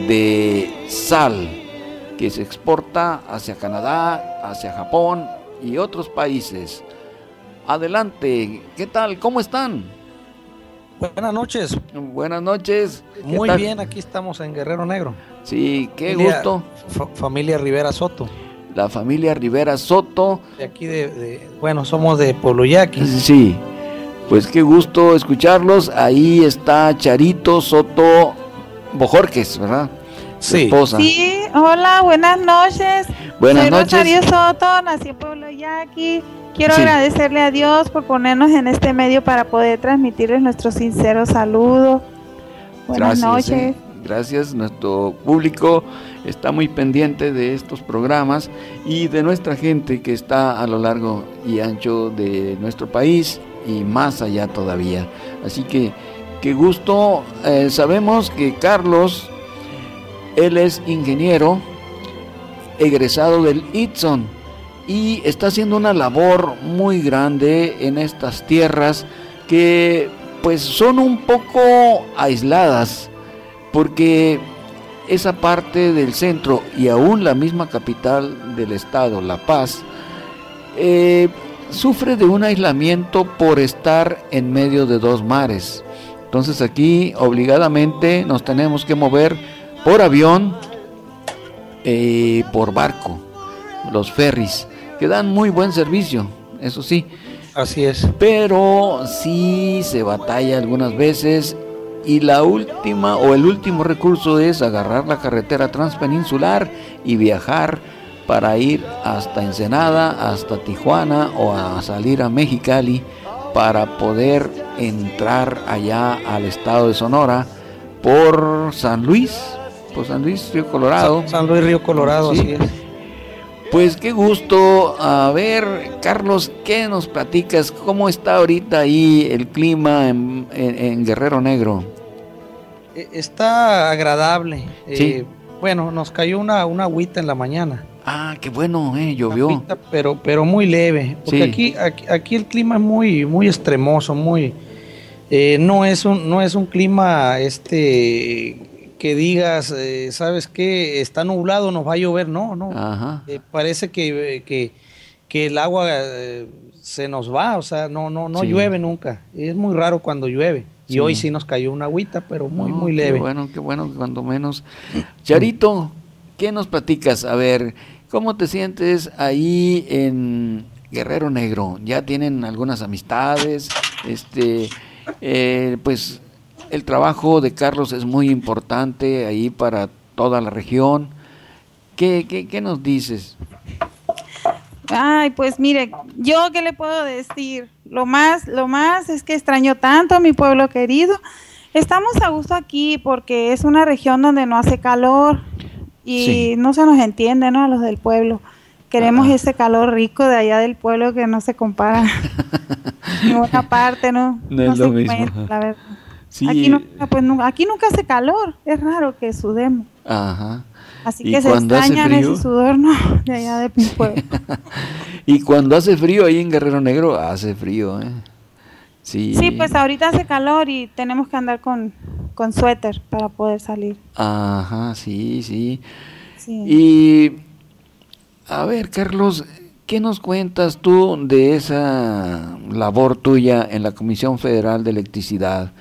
[0.09, 1.49] de sal
[2.17, 5.27] que se exporta hacia Canadá, hacia Japón
[5.63, 6.83] y otros países.
[7.67, 9.19] Adelante, ¿qué tal?
[9.19, 9.85] ¿Cómo están?
[11.01, 11.77] Buenas noches.
[11.93, 13.05] Buenas noches.
[13.25, 15.15] Muy bien, aquí estamos en Guerrero Negro.
[15.43, 16.63] Sí, qué gusto.
[17.15, 18.29] familia Rivera Soto.
[18.75, 20.41] La familia Rivera Soto.
[20.59, 23.05] De aquí de, bueno, somos de Poloyaki.
[23.07, 23.57] Sí.
[24.29, 25.91] Pues qué gusto escucharlos.
[25.91, 28.35] Ahí está Charito Soto
[28.95, 29.91] Bojorques, ¿verdad?
[30.39, 30.71] Sí.
[30.99, 33.07] Sí, hola, buenas noches.
[33.41, 33.93] Buenas Soy noches.
[33.93, 36.23] Rosario Soto, nací en Pueblo Yaqui.
[36.55, 36.83] Quiero Sí.
[36.83, 42.03] agradecerle a Dios por ponernos en este medio para poder transmitirles nuestro sincero saludo.
[42.87, 43.51] Buenas Gracias, noches.
[43.51, 43.75] eh.
[44.05, 45.83] Gracias, nuestro público
[46.27, 48.51] está muy pendiente de estos programas
[48.85, 53.85] y de nuestra gente que está a lo largo y ancho de nuestro país y
[53.85, 55.09] más allá todavía.
[55.45, 55.93] Así que
[56.41, 57.23] qué gusto.
[57.45, 59.29] Eh, sabemos que Carlos,
[60.37, 61.61] él es ingeniero
[62.79, 64.27] egresado del ITSON
[64.87, 69.07] y está haciendo una labor muy grande en estas tierras
[69.49, 70.11] que
[70.43, 73.11] pues son un poco aisladas
[73.73, 74.41] porque
[75.09, 79.83] esa parte del centro y aún la misma capital del estado, La Paz,
[80.77, 81.29] eh,
[81.75, 85.85] sufre de un aislamiento por estar en medio de dos mares.
[86.25, 89.37] Entonces aquí obligadamente nos tenemos que mover
[89.85, 90.57] por avión,
[91.85, 93.19] eh, por barco,
[93.93, 94.67] los ferries,
[94.99, 96.27] que que dan muy buen servicio,
[96.61, 97.07] eso sí.
[97.55, 98.09] Así es.
[98.19, 101.57] Pero sí se batalla algunas veces
[102.05, 106.71] y la última o el último recurso es agarrar la carretera transpeninsular
[107.05, 107.79] y viajar
[108.27, 113.03] para ir hasta Ensenada, hasta Tijuana o a salir a Mexicali
[113.53, 114.49] para poder
[114.79, 117.47] entrar allá al estado de Sonora
[118.03, 119.39] por San Luis,
[119.95, 121.23] por San Luis, Río Colorado.
[121.27, 122.41] San Luis Río Colorado, Sí.
[122.41, 122.61] así es.
[123.71, 124.97] Pues qué gusto.
[125.01, 127.73] A ver, Carlos, ¿qué nos platicas?
[127.73, 131.83] ¿Cómo está ahorita ahí el clima en, en- en Guerrero Negro?
[132.95, 134.65] Eh, Está agradable.
[134.87, 135.27] Eh, Sí.
[135.61, 137.85] bueno, nos cayó una, una agüita en la mañana.
[138.07, 139.65] Ah, qué bueno, eh, llovió.
[139.91, 141.17] Pero, pero muy leve.
[141.25, 141.43] Porque Sí.
[141.43, 144.53] aquí, aquí, aquí el clima es muy, muy extremoso, muy
[145.31, 148.59] eh, no es un, no es un clima este
[148.99, 151.01] que digas, eh, ¿sabes qué?
[151.01, 152.29] Está nublado, nos va a llover.
[152.29, 152.71] No, no.
[152.73, 153.23] Ajá.
[153.27, 154.73] Eh, parece que, que,
[155.29, 155.89] que el agua
[156.81, 158.47] se nos va, o sea, no, no, no Sí.
[158.49, 159.23] llueve nunca.
[159.35, 160.67] Es muy raro cuando llueve.
[160.89, 161.01] Y Sí.
[161.01, 163.19] hoy sí nos cayó una agüita, pero muy, No, muy qué leve.
[163.19, 164.63] bueno, qué bueno, cuando menos.
[165.23, 165.91] Charito,
[166.37, 167.25] ¿qué nos platicas?
[167.25, 167.75] A ver,
[168.15, 171.81] ¿cómo te sientes ahí en Guerrero Negro?
[171.83, 173.69] ¿Ya tienen algunas amistades?
[174.07, 174.69] Este,
[175.21, 176.21] eh, pues
[176.71, 181.09] el trabajo de Carlos es muy importante ahí para toda la región.
[181.97, 183.37] ¿Qué, qué, qué nos dices?
[184.91, 187.69] Ay, pues mire, yo qué le puedo decir.
[187.85, 191.17] Lo más, lo más es que extraño tanto a mi pueblo querido.
[191.73, 195.41] Estamos a gusto aquí porque es una región donde no hace calor
[196.05, 196.55] y Sí.
[196.57, 197.65] no se nos entiende, ¿no?
[197.65, 198.41] A los del pueblo.
[198.89, 199.35] Queremos Ajá.
[199.35, 202.05] ese calor rico de allá del pueblo que no se compara
[203.25, 204.39] ninguna parte, ¿no?
[204.49, 205.77] No es lo mismo, la verdad.
[206.29, 208.55] Sí, Aquí, nunca, pues, nunca, aquí nunca hace calor.
[208.65, 209.87] Es raro que sudemos.
[210.05, 210.65] ajá.
[211.05, 212.33] Así ¿Y que se extrañan frío?
[212.33, 212.91] ese sudor, ¿no?
[213.27, 214.23] De allá de mi pueblo.
[215.27, 218.11] Y cuando hace frío ahí en Guerrero Negro, hace frío, ¿eh?
[219.05, 219.35] Sí.
[219.35, 221.93] Sí, pues ahorita hace calor y tenemos que andar con,
[222.35, 223.97] con suéter para poder salir.
[224.17, 225.81] Ajá, sí, sí.
[226.39, 226.65] Sí.
[226.67, 227.37] Y
[228.49, 229.45] a ver, Carlos,
[229.87, 235.73] ¿qué nos cuentas tú de esa labor tuya en la Comisión Federal de Electricidad?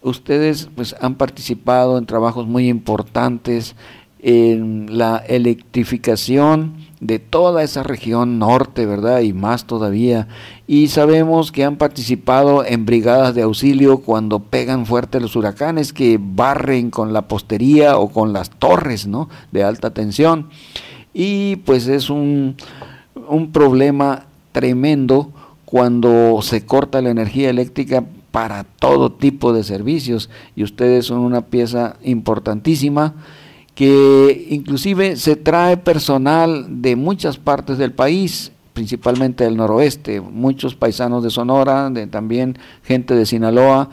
[0.00, 3.74] Ustedes pues han participado en trabajos muy importantes
[4.20, 9.20] en la electrificación de toda esa región norte, ¿verdad?
[9.20, 10.28] Y más todavía.
[10.66, 16.18] Y sabemos que han participado en brigadas de auxilio cuando pegan fuerte los huracanes que
[16.20, 19.28] barren con la postería o con las torres, ¿no?
[19.52, 20.48] De alta tensión.
[21.14, 22.56] Y pues es un,
[23.28, 25.30] un problema tremendo
[25.64, 31.42] cuando se corta la energía eléctrica para todo tipo de servicios y ustedes son una
[31.42, 33.14] pieza importantísima
[33.78, 41.22] que inclusive se trae personal de muchas partes del país, principalmente del noroeste, muchos paisanos
[41.22, 43.88] de Sonora, de, también gente de Sinaloa,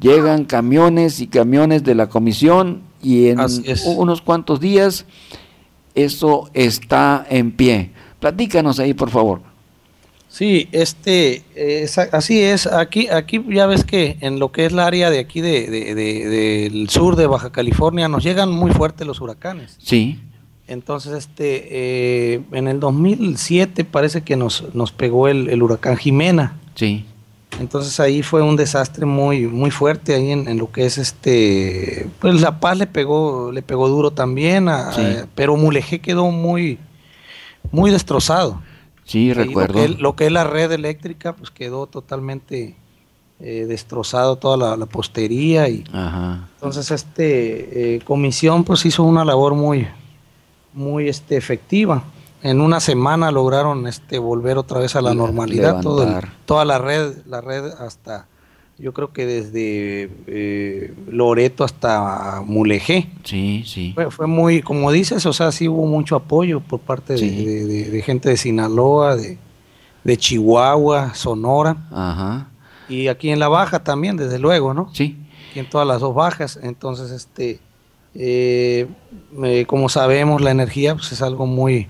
[0.00, 3.38] llegan camiones y camiones de la comisión y en
[3.96, 5.06] unos cuantos días
[5.94, 7.92] eso está en pie.
[8.18, 9.42] Platícanos ahí, por favor.
[10.32, 11.42] Sí, este,
[12.12, 12.66] así es.
[12.68, 15.94] Aquí, aquí ya ves que en lo que es la área de aquí de, de-
[15.96, 16.28] de-
[16.70, 19.76] del sur de Baja California nos llegan muy fuertes los huracanes.
[19.82, 20.20] Sí,
[20.68, 21.66] Entonces, este,
[22.34, 26.56] eh, en el 2007 parece que nos, nos pegó el, el huracán Jimena.
[26.76, 27.04] sí,
[27.58, 32.06] Entonces ahí fue un desastre muy, muy fuerte ahí en, en lo que es este,
[32.20, 35.00] pues La Paz le pegó, le pegó duro también, a- Sí.
[35.00, 36.78] a- pero Mulegé quedó muy,
[37.72, 38.62] muy destrozado.
[39.10, 39.74] Sí, recuerdo.
[39.80, 42.76] Lo que, lo que es la red eléctrica, pues quedó totalmente
[43.40, 46.48] eh, destrozado toda la, la postería y Ajá.
[46.54, 49.86] entonces este eh, comisión pues hizo una labor muy,
[50.74, 52.02] muy este efectiva.
[52.42, 56.32] En una semana lograron este volver otra vez a la normalidad, todo el- levantar.
[56.46, 58.26] toda la red, la red hasta
[58.80, 63.08] yo creo que desde eh, Loreto hasta Mulegé.
[63.24, 63.92] Sí, sí.
[63.94, 67.44] Fue, fue muy, como dices, o sea, sí hubo mucho apoyo por parte de- Sí.
[67.44, 69.38] de, de- de gente de Sinaloa, de,
[70.04, 72.48] de Chihuahua, Sonora, Ajá.
[72.88, 74.88] y aquí en la baja también, desde luego, ¿no?
[74.94, 75.16] Sí.
[75.50, 76.58] Aquí en todas las dos bajas.
[76.62, 77.60] Entonces, este,
[78.14, 78.86] eh,
[79.44, 81.86] eh, como sabemos, la energía pues, es algo muy,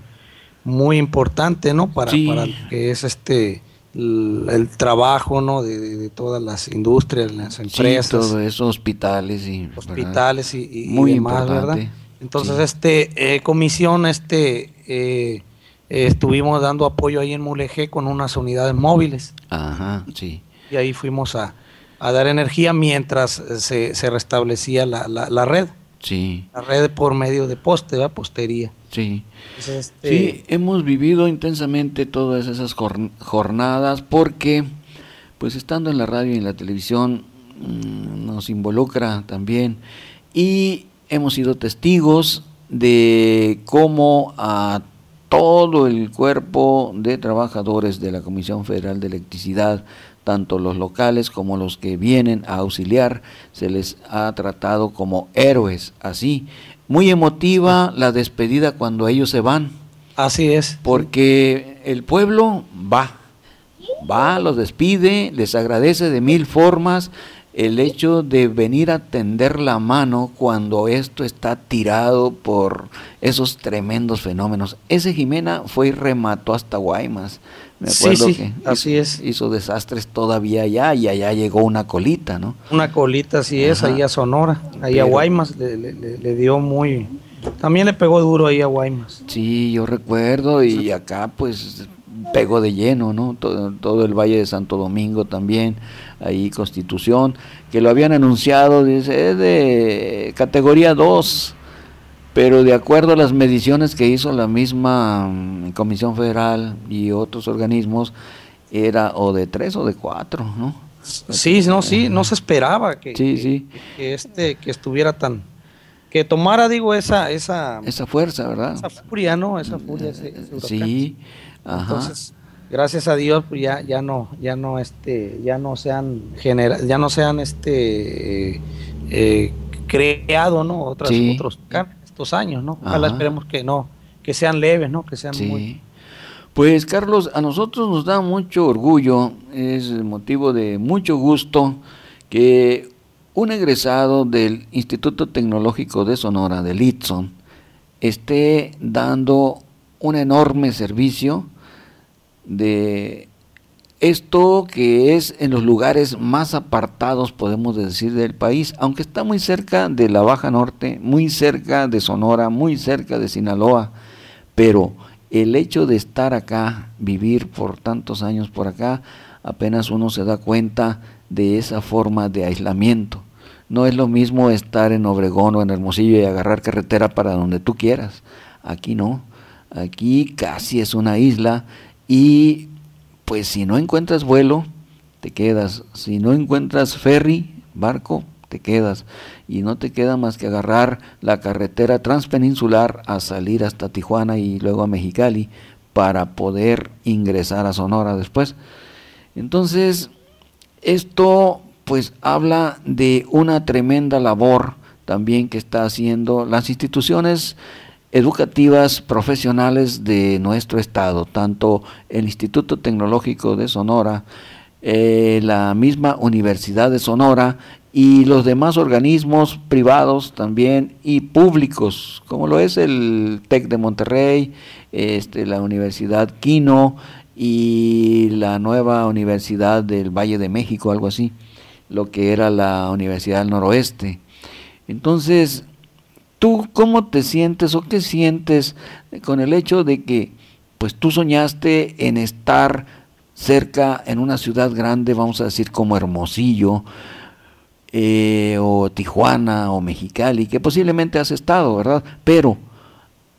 [0.63, 1.91] muy importante, ¿no?
[1.91, 2.27] Para, Sí.
[2.27, 3.61] para lo que es este
[3.95, 5.61] el, el trabajo, ¿no?
[5.63, 10.59] De, de- de todas las industrias, las Sí, empresas todo eso, hospitales y hospitales y,
[10.71, 11.67] y- y Muy demás, importante.
[11.79, 11.91] ¿verdad?
[12.21, 12.63] Entonces, Sí.
[12.63, 15.43] este eh, comisión, este eh,
[15.89, 20.41] eh, estuvimos dando apoyo ahí en Mulegé con unas unidades móviles Ajá, sí.
[20.69, 21.53] y ahí fuimos a,
[21.99, 25.67] a dar energía mientras eh, se, se restablecía la, la- la red,
[25.99, 26.47] Sí.
[26.53, 28.13] la red por medio de poste, ¿verdad?
[28.13, 28.71] postería.
[28.91, 29.23] Sí.
[29.57, 34.65] Este, Sí, hemos vivido intensamente todas esas jorn- jornadas porque,
[35.37, 37.23] pues estando en la radio y en la televisión,
[37.59, 39.77] mm, nos involucra también
[40.33, 44.81] y hemos sido testigos de cómo a
[45.29, 49.85] todo el cuerpo de trabajadores de la Comisión Federal de Electricidad,
[50.25, 53.21] tanto los locales como los que vienen a auxiliar,
[53.53, 56.45] se les ha tratado como héroes, así.
[56.91, 59.71] Muy emotiva la despedida cuando ellos se van,
[60.17, 60.77] Así es.
[60.83, 63.11] porque el pueblo va,
[64.11, 67.09] va, los despide, les agradece de mil formas
[67.53, 72.89] el hecho de venir a tender la mano cuando esto está tirado por
[73.21, 74.75] esos tremendos fenómenos.
[74.89, 77.39] Ese Jimena fue y remató hasta Guaymas.
[77.81, 79.19] Me Sí, acuerdo sí, que así hizo, es.
[79.23, 82.53] hizo desastres todavía allá y allá llegó una colita, ¿no?
[82.71, 86.35] Una colita así es, ahí a Sonora, ahí a Pero- Guaymas le, le- le- le
[86.35, 87.07] dio muy...
[87.59, 89.23] También le pegó duro ahí a Guaymas.
[89.25, 91.87] Sí, yo recuerdo y acá pues
[92.33, 93.35] pegó de lleno, ¿no?
[93.39, 95.75] Todo, todo el Valle de Santo Domingo también,
[96.19, 97.33] ahí Constitución,
[97.71, 101.55] que lo habían anunciado, dice, es de categoría 2,
[102.33, 107.47] pero de acuerdo a las mediciones que hizo la misma mm, Comisión Federal y otros
[107.47, 108.13] organismos,
[108.71, 110.75] era o de 3 o de 4, ¿no?
[111.03, 113.67] Sí, no, sí, no se esperaba que, Sí, que- sí.
[113.97, 115.41] que este, que estuviera tan,
[116.09, 118.75] que tomara, digo, esa, esa, Esa fuerza, ¿verdad?
[118.75, 119.59] esa furia, ¿no?
[119.59, 120.67] Esa furia, ese, ese.
[120.67, 121.17] Sí,
[121.65, 121.81] ajá.
[121.81, 122.33] Entonces,
[122.69, 126.77] gracias a Dios, pues ya, ya no, ya no, este, ya no se han genera,
[126.79, 128.61] ya no se han, este,
[129.09, 129.53] eh,
[129.87, 130.83] creado, ¿no?
[130.83, 131.33] Otras, Sí.
[131.35, 132.77] otros huracanes estos años, ¿no?
[132.83, 133.15] Ojalá Ajá.
[133.15, 133.87] esperemos que no,
[134.21, 135.03] que sean leves, ¿no?
[135.03, 135.45] Que sean Sí.
[135.45, 135.81] muy,
[136.53, 141.75] Pues Carlos, a nosotros nos da mucho orgullo, es motivo de mucho gusto
[142.29, 142.89] que
[143.33, 147.31] un egresado del Instituto Tecnológico de Sonora, del ITSON,
[148.01, 149.59] esté dando
[149.99, 151.45] un enorme servicio
[152.43, 153.29] de
[154.01, 159.37] esto que es en los lugares más apartados, podemos decir, del país, aunque está muy
[159.37, 163.91] cerca de la Baja Norte, muy cerca de Sonora, muy cerca de Sinaloa,
[164.55, 164.93] pero
[165.29, 169.03] el hecho de estar acá, vivir por tantos años por acá,
[169.43, 170.99] apenas uno se da cuenta
[171.29, 173.21] de esa forma de aislamiento.
[173.69, 177.59] No es lo mismo estar en Obregón o en Hermosillo y agarrar carretera para donde
[177.59, 178.23] tú quieras.
[178.63, 179.21] Aquí no.
[179.69, 181.63] Aquí casi es una isla
[182.07, 182.67] y
[183.25, 184.65] pues si no encuentras vuelo,
[185.19, 185.83] te quedas.
[185.93, 189.05] Si no encuentras ferry, barco, te quedas.
[189.47, 194.59] Y no te queda más que agarrar la carretera transpeninsular a salir hasta Tijuana y
[194.59, 195.49] luego a Mexicali
[195.93, 198.55] para poder ingresar a Sonora después.
[199.35, 200.09] Entonces,
[200.81, 207.57] esto pues habla de una tremenda labor también que está haciendo las instituciones
[208.11, 214.25] educativas profesionales de nuestro estado, tanto el Instituto Tecnológico de Sonora,
[214.81, 217.57] eh, la misma Universidad de Sonora
[217.93, 224.53] y los demás organismos privados también y públicos, como lo es el TEC de Monterrey,
[224.91, 226.95] este, la Universidad Quino
[227.35, 231.31] y la nueva Universidad del Valle de México, algo así,
[231.89, 234.19] lo que era la Universidad del Noroeste.
[234.87, 235.65] Entonces,
[236.41, 238.75] ¿tú cómo te sientes o qué sientes
[239.23, 240.31] con el hecho de que
[240.79, 242.87] pues tú soñaste en estar
[243.35, 246.83] cerca en una ciudad grande, vamos a decir como Hermosillo,
[247.91, 252.03] eh, o Tijuana o Mexicali, que posiblemente has estado, ¿verdad?
[252.23, 252.57] Pero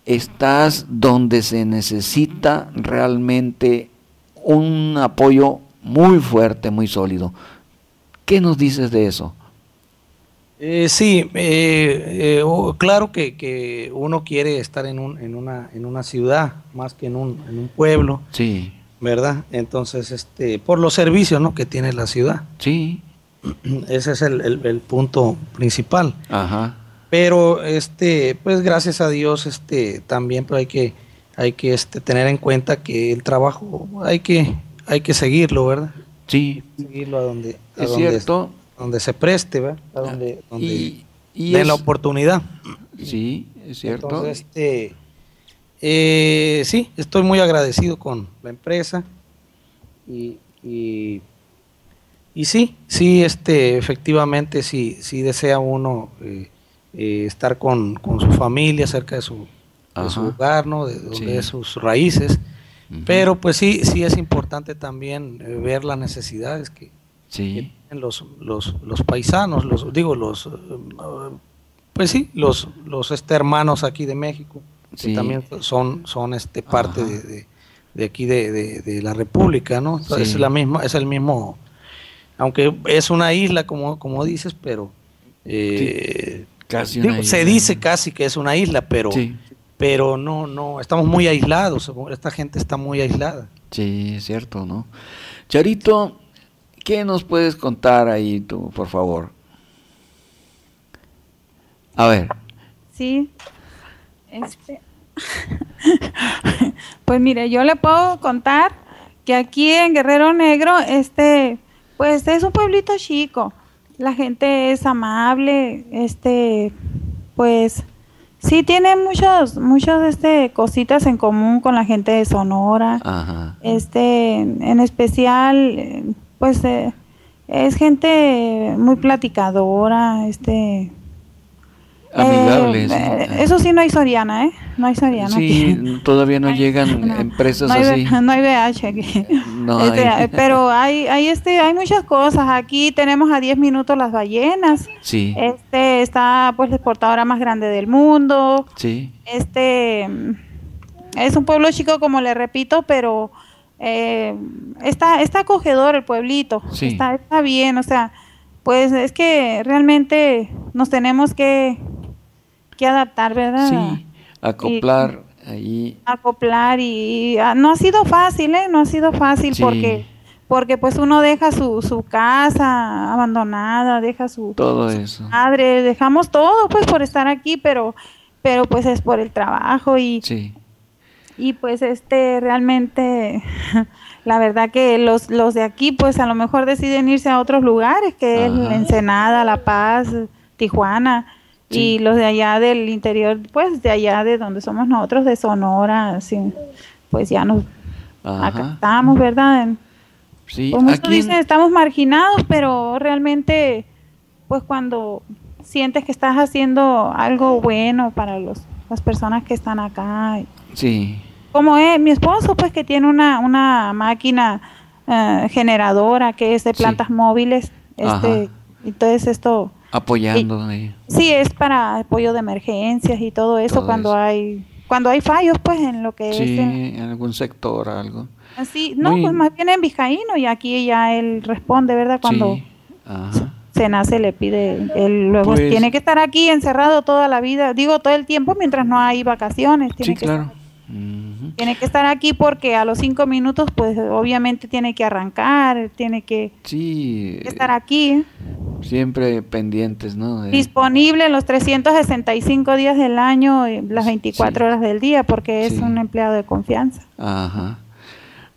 [0.06, 3.90] estás donde se necesita realmente
[4.44, 7.34] un apoyo muy fuerte, muy sólido.
[8.24, 9.34] ¿Qué nos dices de eso?
[10.64, 15.68] Eh, sí, eh, eh, o- claro que, que uno quiere estar en, un, en, una,
[15.74, 19.44] en una ciudad más que en un, en un pueblo, Sí, ¿verdad?
[19.50, 21.52] Entonces, este, por los servicios ¿no?
[21.52, 22.42] que tiene la ciudad.
[22.58, 23.02] sí,
[23.88, 26.14] Ese es el, el- el punto principal.
[26.28, 26.76] ajá,
[27.10, 30.92] Pero, este, pues gracias a Dios, este, también pues, hay que,
[31.34, 34.54] hay que este, tener en cuenta que el trabajo hay que,
[34.86, 35.90] hay que seguirlo, ¿verdad?
[36.28, 38.50] sí, Seguirlo a donde, a es donde, cierto.
[38.78, 39.78] Donde se preste, ¿verdad?
[39.94, 41.04] A donde, donde Y,
[41.34, 42.42] y den es- la oportunidad.
[43.02, 44.06] Sí, es cierto.
[44.08, 44.94] Entonces, este,
[45.80, 49.02] eh, sí, estoy muy agradecido con la empresa
[50.08, 51.20] y, y,
[52.34, 56.50] y sí, sí, este, efectivamente, sí, sí desea uno eh,
[56.94, 59.46] eh, estar con, con su familia, cerca de su,
[59.96, 60.86] de su hogar, ¿no?
[60.86, 61.28] De donde Sí.
[61.30, 62.38] es sus raíces.
[63.06, 66.90] Pero pues sí, sí es importante también ver las necesidades que
[67.32, 70.50] sí, los, los, los paisanos, los digo los, eh,
[71.92, 74.60] pues sí, los, los este, hermanos aquí de México
[74.90, 75.14] que Sí.
[75.14, 77.46] también son, son este parte de, de-
[77.94, 78.52] de aquí de,
[78.82, 79.98] de- la República, ¿no?
[80.02, 80.14] Sí.
[80.22, 81.58] Es la misma, es el mismo,
[82.38, 84.90] aunque es una isla como, como dices, pero
[85.44, 89.36] eh, Casi digo, se dice casi que es una isla, pero, Sí,
[89.76, 93.48] pero no, no, estamos muy aislados, esta gente está muy aislada.
[93.70, 94.86] sí, es cierto, ¿no?
[95.48, 96.18] Charito,
[96.84, 99.30] ¿qué nos puedes contar ahí tú, por favor?
[101.96, 102.28] A ver,
[102.92, 103.30] Sí.
[104.30, 104.80] Este.
[107.04, 108.72] pues mire, yo le puedo contar
[109.24, 111.58] que aquí en Guerrero Negro, este,
[111.96, 113.52] pues es un pueblito chico.
[113.98, 116.72] La gente es amable, este,
[117.36, 117.84] pues
[118.38, 123.00] sí tiene muchos, muchos, este, cositas en común con la gente de Sonora.
[123.04, 126.92] ajá, Este, en especial, pues eh,
[127.46, 130.90] es gente muy platicadora, este.
[132.12, 132.84] amigable.
[132.84, 132.94] eh, sí.
[132.94, 134.50] eh, eso sí, no hay Soriana, ¿eh?
[134.76, 136.00] No hay Soriana Sí, aquí.
[136.02, 138.06] todavía no llegan No, empresas no hay, así.
[138.22, 139.26] No hay BH aquí.
[139.54, 140.26] No Este, hay.
[140.28, 142.48] Pero hay, hay, este, hay muchas cosas.
[142.48, 144.88] Aquí tenemos a 10 minutos las ballenas.
[145.00, 148.66] Sí, Este está pues la exportadora más grande del mundo.
[148.74, 150.08] sí, Este
[151.16, 153.30] es un pueblo chico, como le repito, pero
[153.84, 154.36] eh,
[154.84, 156.62] está, está acogedor el pueblito.
[156.72, 156.86] Sí.
[156.86, 158.12] Está, está bien, o sea,
[158.62, 161.78] pues es que realmente nos tenemos que,
[162.76, 163.68] que adaptar, ¿verdad?
[163.68, 164.06] sí,
[164.40, 165.98] acoplar ahí.
[166.04, 168.68] Acoplar y, ah, no ha sido fácil, ¿eh?
[168.70, 169.62] No ha sido fácil Sí.
[169.62, 170.06] porque
[170.46, 175.26] porque pues uno deja su, su casa abandonada, deja su, Todo eso.
[175.30, 177.94] madre, dejamos todo pues por estar aquí, pero
[178.42, 180.52] pero pues es por el trabajo y, Sí,
[181.38, 183.42] y pues este realmente
[184.24, 187.62] la verdad que los los de aquí pues a lo mejor deciden irse a otros
[187.62, 188.52] lugares que es.
[188.52, 190.08] Ensenada, La Paz,
[190.56, 191.26] Tijuana
[191.70, 191.94] Sí.
[191.94, 196.20] y los de allá del interior pues de allá de donde somos nosotros de Sonora,
[196.20, 196.52] sí,
[197.10, 197.64] pues ya nos
[198.74, 199.68] estamos, ¿verdad?
[200.46, 203.86] Sí, muchos aquí en- dicen estamos marginados, pero realmente,
[204.48, 205.22] pues cuando
[205.62, 208.60] sientes que estás haciendo algo bueno para los,
[208.92, 210.38] las personas que están acá.
[210.74, 211.18] sí,
[211.50, 214.60] Como es mi esposo, pues que tiene una, una máquina
[215.06, 216.82] eh, generadora que es de Sí.
[216.82, 217.72] plantas móviles.
[217.96, 218.52] Este, Ajá.
[218.84, 220.94] entonces esto, apoyando ahí.
[221.08, 224.18] sí es para apoyo de emergencias y todo eso Todo cuando eso.
[224.18, 228.28] hay cuando hay fallos, pues en lo que Sí, es en- en algún sector, algo.
[228.58, 232.18] así, no, Muy- pues más bien en Vizcaíno y aquí ya él responde, ¿verdad?
[232.20, 232.64] Cuando Sí,
[233.06, 233.54] ajá.
[233.74, 237.72] Se nace le pide él luego Pues- tiene que estar aquí encerrado toda la vida
[237.74, 240.52] digo todo el tiempo mientras no hay vacaciones tiene Sí, que claro.
[241.56, 246.22] tiene que estar aquí porque a los cinco minutos pues obviamente tiene que arrancar tiene
[246.22, 248.24] que Sí, estar aquí
[248.82, 250.42] siempre pendientes, ¿no?
[250.42, 254.62] De- disponible los 365 días del año y las 24 Sí.
[254.68, 257.78] horas del día porque es un empleado de confianza Ajá.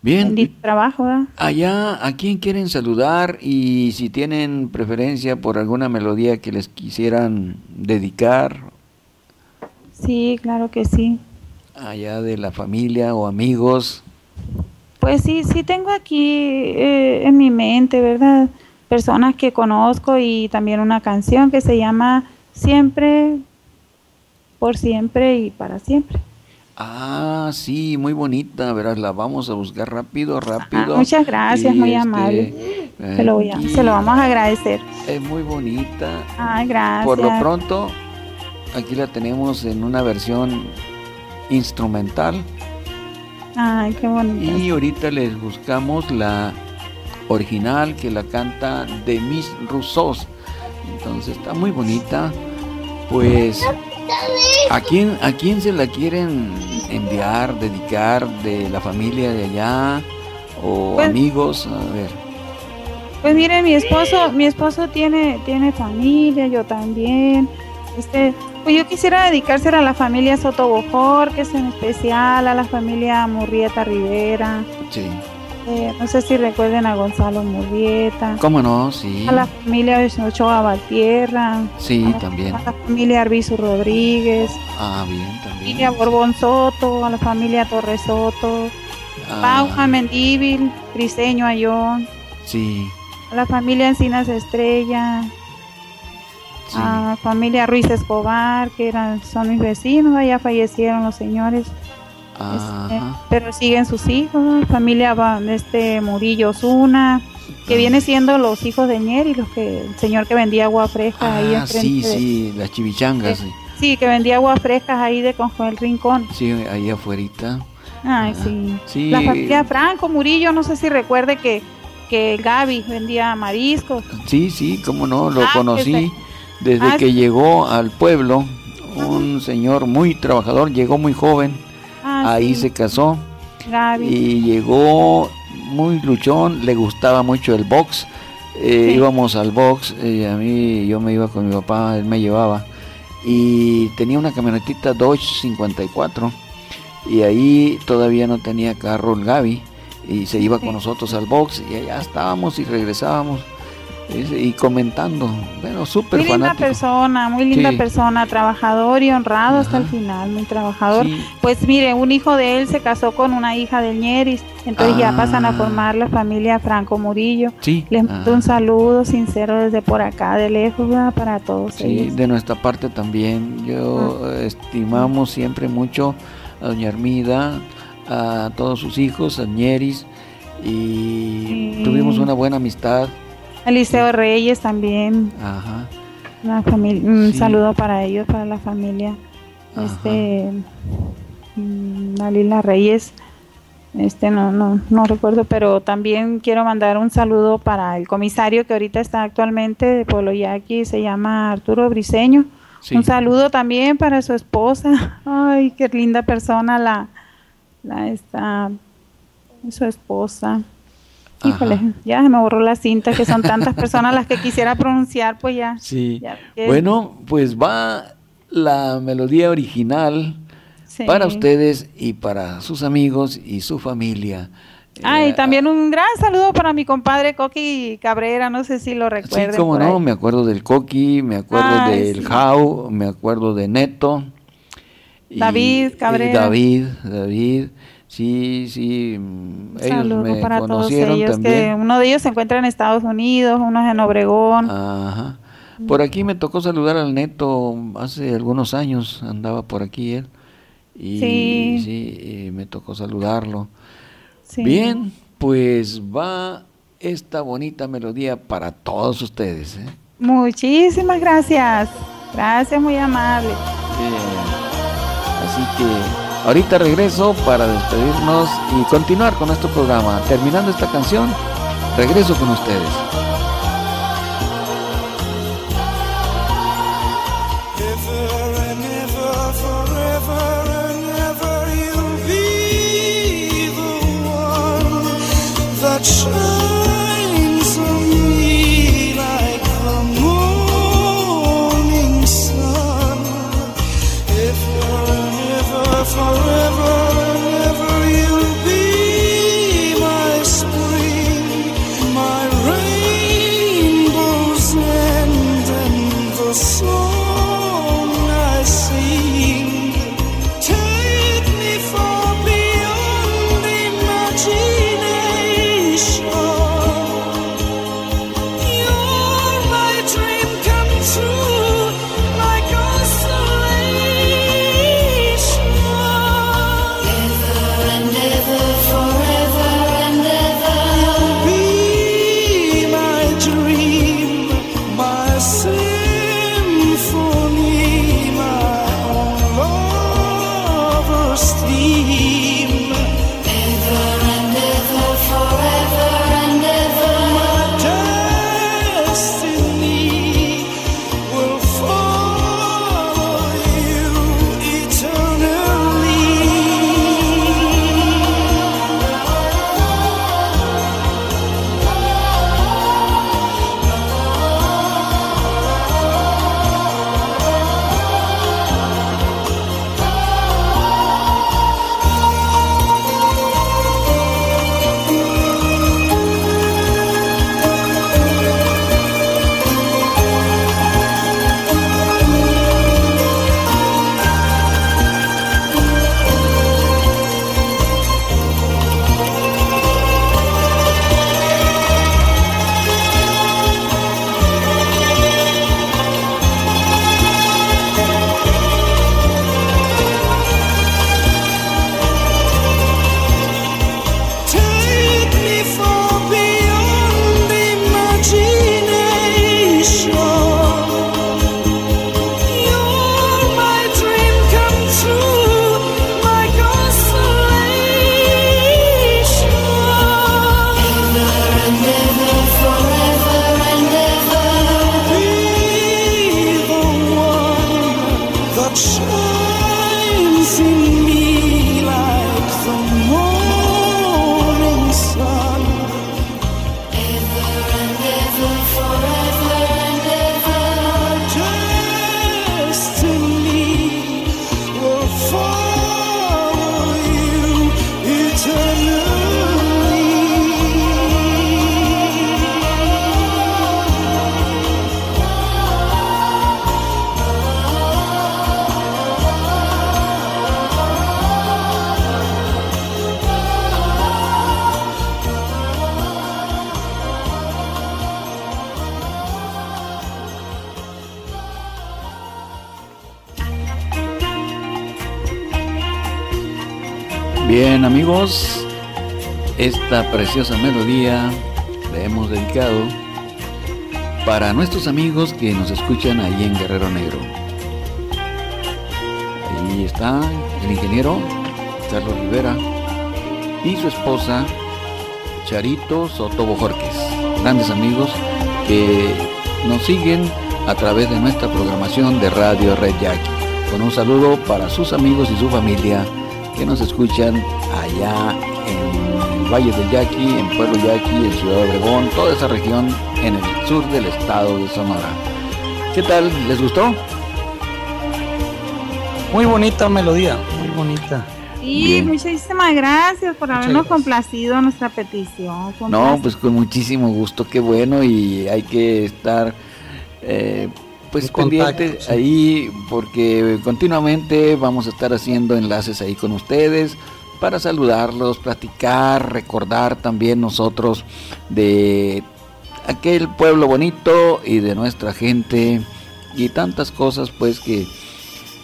[0.06, 1.24] Bien, bendito trabajo ¿verdad?
[1.36, 3.39] allá, ¿a quién quieren saludar?
[3.41, 8.72] Y si tienen preferencia por alguna melodía que les quisieran dedicar,
[9.93, 11.20] sí claro que sí
[11.76, 14.03] allá de la familia o amigos.
[14.99, 16.24] Pues sí, sí tengo aquí
[16.76, 18.49] eh, en mi mente, ¿verdad?
[18.88, 23.38] Personas que conozco y también una canción que se llama Siempre,
[24.60, 26.20] por siempre y para siempre.
[26.78, 30.96] Ah, sí, muy bonita, verás, la vamos a buscar rápido, rápido.
[30.96, 32.92] Ah, muchas gracias, Y, muy este, amable.
[32.98, 34.82] Se lo, voy a- se lo vamos a agradecer.
[35.08, 36.10] Es muy bonita.
[36.38, 37.06] Ay, gracias.
[37.06, 37.88] Por lo pronto,
[38.76, 40.66] aquí la tenemos en una versión
[41.50, 42.42] instrumental
[43.56, 44.58] Ay, qué bonito.
[44.58, 46.52] y ahorita les buscamos la
[47.30, 50.28] original que la canta Demis Roussos.
[50.98, 52.34] Entonces está muy bonita.
[53.10, 53.64] Pues,
[54.70, 56.53] ¿a quién, ¿a quién se la quieren
[56.89, 60.01] enviar, dedicar de la familia de allá
[60.64, 61.68] o Pues- amigos?
[61.68, 62.10] A ver.
[63.22, 67.49] Pues mire, mi esposo, mi esposo tiene, tiene familia, yo también.
[67.97, 68.34] Este,
[68.64, 72.66] pues yo quisiera dedicársela a la familia Soto Bojor, que es en especial, a la
[72.66, 74.64] familia Murrieta Rivera.
[74.91, 75.08] Sí.
[75.68, 78.36] Eh, no sé si recuerden a Gonzalo Murrieta.
[78.39, 78.91] ¿Cómo no?
[78.91, 79.26] Sí.
[79.28, 81.63] A la familia Ochoa Valtierra.
[81.80, 82.55] Sí, a la- también.
[82.55, 84.51] A la familia Arbizu Rodríguez.
[84.80, 85.59] Ah, bien, A la también.
[85.59, 88.68] familia Borbón Soto, a la familia Torres Soto.
[89.28, 92.07] Ah, Pauja Mendíbil, Criseño Ayón.
[92.45, 92.88] Sí,
[93.32, 95.24] A la familia Encinas Estrella.
[96.68, 96.78] sí.
[96.78, 101.66] a Ah, familia Ruiz Escobar, que eran, son mis vecinos, ya fallecieron los señores,
[102.40, 103.20] Ajá.
[103.30, 107.22] pero siguen sus hijos, familia va- este Murillo Osuna,
[107.68, 107.78] que Ah.
[107.78, 111.54] viene siendo los hijos de Ñeri, los que, el señor que vendía agua fresca ahí
[111.56, 113.40] Ah, enfrente sí, de- sí, las chivichangas.
[113.40, 113.52] sí.
[113.80, 116.28] Sí, que vendía aguas frescas ahí de Conjo el Rincón.
[116.34, 117.60] Sí, ahí afuerita.
[118.04, 118.78] Ay, Ah, sí.
[118.86, 119.10] sí.
[119.10, 121.62] La familia Franco Murillo, no sé si recuerde que,
[122.10, 124.04] que Gaby vendía mariscos.
[124.28, 126.10] Sí, sí, cómo no, lo Ah, conocí
[126.62, 127.14] desde Ah, que sí.
[127.14, 128.46] llegó al pueblo.
[128.96, 131.54] Un señor muy trabajador, llegó muy joven,
[132.08, 133.18] Ah, ahí sí, se casó
[133.70, 134.06] Gaby.
[134.08, 135.30] y llegó
[135.72, 138.06] muy luchón, le gustaba mucho el box.
[138.58, 138.95] eh, Sí.
[138.95, 142.64] Íbamos al box, eh, a mí yo me iba con mi papá, él me llevaba
[143.26, 146.32] y tenía una camionetita Dodge 54
[147.10, 149.62] y ahí todavía no tenía carro el Gaby
[150.08, 150.66] y se iba Sí.
[150.66, 153.41] con nosotros al box y allá estábamos y regresábamos
[154.08, 155.28] y comentando,
[155.62, 156.64] bueno, súper Muy linda fanático.
[156.68, 157.76] persona, muy linda Sí.
[157.78, 161.06] persona, trabajador y honrado hasta el final, muy trabajador.
[161.08, 161.18] Sí.
[161.41, 165.12] Pues mire, un hijo de él se casó con una hija del Ñeris, entonces ya
[165.18, 165.53] pasan a Ah.
[165.53, 167.51] formar la familia Franco Murillo.
[167.62, 168.32] Sí, Les mando ajá.
[168.32, 171.12] un saludo sincero desde por acá, de lejos, ¿verdad?
[171.14, 172.16] para todos Sí, ellos.
[172.16, 173.66] de nuestra parte también.
[173.66, 174.41] Yo Ah.
[174.43, 176.14] estimamos siempre mucho
[176.62, 177.53] a doña Armida,
[178.08, 180.06] a todos sus hijos, a Ñeris,
[180.64, 181.82] y Sí.
[181.84, 183.08] tuvimos una buena amistad.
[183.66, 185.88] Eliseo Reyes también, Ajá.
[186.43, 187.38] la familia, un Sí.
[187.39, 189.16] saludo para ellos, para la familia.
[189.76, 189.86] Ajá.
[189.86, 190.51] Este,
[191.55, 193.13] mm, la Lila Reyes,
[193.97, 198.74] este no, no, no recuerdo, pero también quiero mandar un saludo para el comisario que
[198.74, 202.45] ahorita está actualmente de Pueblo Yaqui, se llama Arturo Briseño.
[202.82, 202.95] Sí.
[202.95, 205.20] Un saludo también para su esposa.
[205.26, 207.07] Ay, qué linda persona la,
[207.84, 208.70] la esta,
[209.72, 210.61] su esposa.
[211.44, 211.86] Híjole, Ajá.
[212.06, 215.56] ya se me borró la cinta, que son tantas personas las que quisiera pronunciar, pues
[215.56, 215.76] ya.
[215.80, 216.20] Sí.
[216.22, 218.16] ya Bueno, pues va
[218.50, 220.36] la melodía original
[220.86, 221.04] sí.
[221.04, 224.50] para ustedes y para sus amigos y su familia.
[225.04, 228.96] Ah, y Eh, también un gran saludo para mi compadre Coqui Cabrera, no sé si
[228.96, 229.56] lo Sí, recuerden.
[229.58, 230.02] cómo por no, ahí.
[230.02, 232.24] me acuerdo del Coqui, me acuerdo Ay, del sí.
[232.24, 234.24] Jau, me acuerdo de Neto.
[235.30, 236.42] David y Cabrera.
[236.42, 237.68] David, David,
[238.16, 241.82] sí, sí, mm, ellos saludo me para todos conocieron ellos, que también.
[241.82, 244.70] uno de ellos se encuentra en Estados Unidos, uno es en Obregón.
[244.70, 245.38] Ajá.
[245.88, 250.28] Por aquí me tocó saludar al Neto hace algunos años, andaba por aquí él.
[250.95, 251.82] Y Sí.
[251.84, 253.68] sí, y me tocó saludarlo.
[254.43, 254.63] Sí.
[254.63, 256.63] Bien, pues va
[257.01, 259.76] esta bonita melodía para todos ustedes.
[259.76, 259.86] ¿eh?
[260.20, 261.89] Muchísimas gracias.
[262.34, 263.49] Gracias, muy amable.
[263.99, 264.13] Bien.
[265.43, 270.22] Así que ahorita regreso para despedirnos y continuar con nuestro programa.
[270.30, 271.34] Terminando esta canción,
[271.98, 273.14] regreso con ustedes.
[480.16, 481.30] Preciosa melodía
[481.91, 482.84] la hemos dedicado
[484.26, 487.20] para nuestros amigos que nos escuchan ahí en Guerrero Negro.
[489.70, 490.22] Ahí está
[490.63, 491.20] el ingeniero
[491.91, 492.55] Carlos Rivera
[493.66, 494.45] y su esposa
[495.49, 496.95] Charito Soto Bojorques,
[497.41, 498.09] grandes amigos
[498.70, 499.13] que
[499.68, 500.32] nos siguen
[500.66, 503.20] a través de nuestra programación de Radio Red Jack.
[503.70, 506.05] Con un saludo para sus amigos y su familia
[506.55, 507.43] que nos escuchan
[507.84, 508.35] allá
[509.58, 512.88] en el Valle del Yaqui, en Pueblo Yaqui, en Ciudad Obregón, toda esa región
[513.24, 515.10] en el sur del estado de Sonora.
[515.93, 516.32] ¿Qué tal?
[516.47, 516.93] ¿Les gustó?
[519.34, 521.26] Muy bonita melodía, muy bonita.
[521.60, 522.08] Sí, Bien.
[522.08, 523.93] muchísimas gracias por habernos gracias.
[523.93, 525.74] complacido nuestra petición.
[525.89, 529.53] No, pues con muchísimo gusto, qué bueno y hay que estar
[530.22, 530.70] eh,
[531.12, 532.12] pues pendientes sí.
[532.12, 536.97] ahí porque continuamente vamos a estar haciendo enlaces ahí con ustedes
[537.46, 541.06] para saludarlos, platicar, recordar también nosotros
[541.50, 542.24] de
[542.88, 545.80] aquel pueblo bonito y de nuestra gente
[546.36, 547.86] y tantas cosas pues que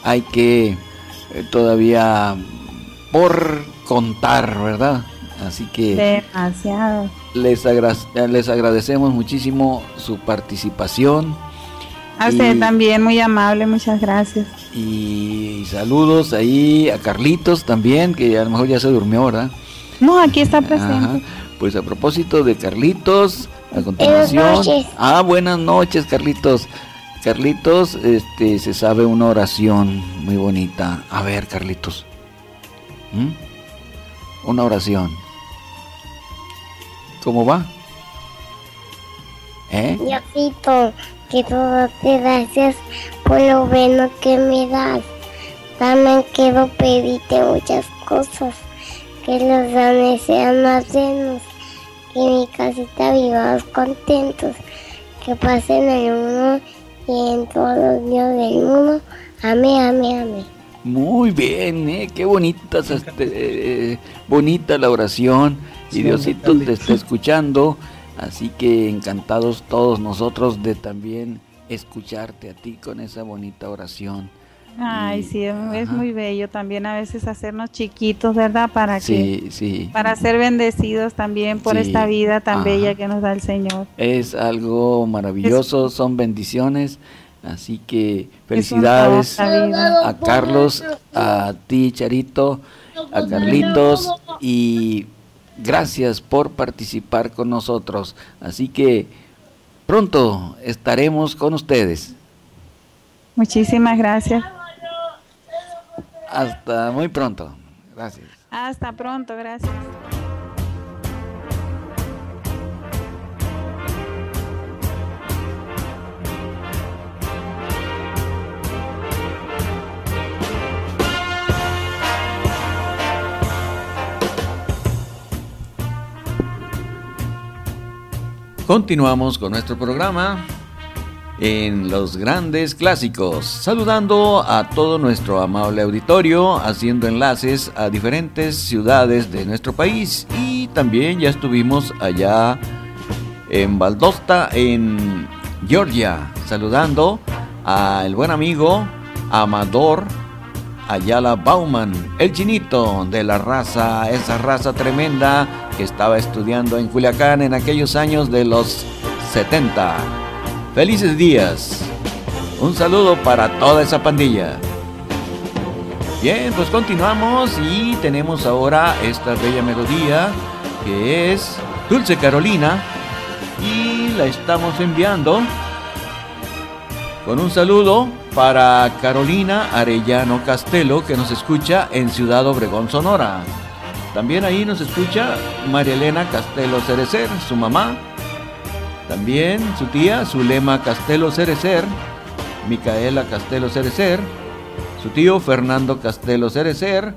[0.04, 0.70] hay que
[1.36, 2.36] eh, todavía
[3.12, 5.04] por contar, ¿verdad?
[5.46, 7.08] Así que Demasiado.
[7.36, 7.96] les, agra-
[8.28, 11.36] les agradecemos muchísimo su participación
[12.18, 14.48] A usted Y- también, muy amable, muchas gracias.
[14.74, 19.52] Y saludos ahí a Carlitos también, que a lo mejor ya se durmió, ¿verdad?
[20.00, 20.68] No, aquí está Ajá.
[20.68, 21.24] presente.
[21.60, 24.44] Pues a propósito de Carlitos, a continuación.
[24.56, 24.86] noches.
[24.98, 26.68] Ah, buenas noches, Carlitos.
[27.24, 31.04] Carlitos, este, se sabe una oración muy bonita.
[31.12, 32.06] A ver, Carlitos.
[33.14, 34.48] ¿Mm?
[34.50, 35.12] Una oración.
[37.24, 37.64] ¿Cómo va?
[39.70, 39.98] ¿Eh?
[40.04, 40.92] Diosito,
[41.32, 42.76] que todo te gracias
[43.24, 45.02] por lo bueno que me das.
[45.80, 48.54] También quiero pedirte muchas cosas.
[49.26, 51.42] Que los danes sean más llenos.
[52.14, 54.56] Que mi casita vivamos contentos.
[55.26, 56.62] Que pasen el mundo
[57.08, 59.02] y en todos los días del mundo.
[59.42, 60.46] Amén, amén, amén.
[60.84, 62.10] Muy bien, ¿eh?
[62.14, 63.14] qué bonitas, este,
[63.94, 65.58] eh, bonita la oración
[65.92, 67.78] y Sí, Diosito te está escuchando,
[68.18, 74.30] así que encantados todos nosotros de también escucharte a ti con esa bonita oración.
[74.80, 78.70] Ay, Y- sí, es, muy bello también a veces hacernos chiquitos, ¿verdad?
[78.72, 82.64] Para que Sí, para ser bendecidos también por Sí, esta vida tan ajá.
[82.66, 83.88] bella que nos da el Señor.
[83.98, 87.00] es algo maravilloso, son bendiciones,
[87.44, 90.84] así que felicidades a Carlos,
[91.14, 92.62] a ti Charito,
[93.12, 95.06] a Carlitos y
[95.64, 98.16] gracias por participar con nosotros.
[98.40, 99.08] Así que
[99.86, 102.14] pronto estaremos con ustedes.
[103.36, 104.44] Muchísimas gracias.
[106.30, 107.56] Hasta muy pronto.
[107.96, 108.28] Gracias.
[108.50, 109.72] Hasta pronto, gracias.
[128.72, 130.46] Continuamos con nuestro programa
[131.42, 139.30] en los grandes clásicos, saludando a todo nuestro amable auditorio, haciendo enlaces a diferentes ciudades
[139.30, 140.26] de nuestro país.
[140.40, 142.58] Y también ya estuvimos allá
[143.50, 145.28] en Valdosta, en
[145.68, 147.20] Georgia, saludando
[147.66, 148.88] al buen amigo
[149.32, 150.06] Amador
[150.88, 157.54] Ayala Bauman, el chinito de la raza, esa raza tremenda estaba estudiando en Culiacán en
[157.54, 158.86] aquellos años de los
[159.34, 159.98] 70.
[160.76, 161.82] Felices días.
[162.60, 164.58] Un saludo para toda esa pandilla.
[166.22, 170.30] Bien, pues continuamos y tenemos ahora esta bella melodía
[170.86, 171.58] que es
[171.90, 172.84] Dulce Carolina
[173.60, 175.42] y la estamos enviando
[177.26, 183.44] con un saludo para Carolina Arellano Castelo, que nos escucha en Ciudad Obregón, Sonora.
[184.14, 185.36] También ahí nos escucha
[185.70, 187.96] María Elena Castelo Cerecer, su mamá.
[189.08, 191.84] También su tía Zulema Castelo Cerecer,
[192.70, 194.20] Micaela Castelo Cerecer,
[195.02, 197.14] su tío Fernando Castelo Cerecer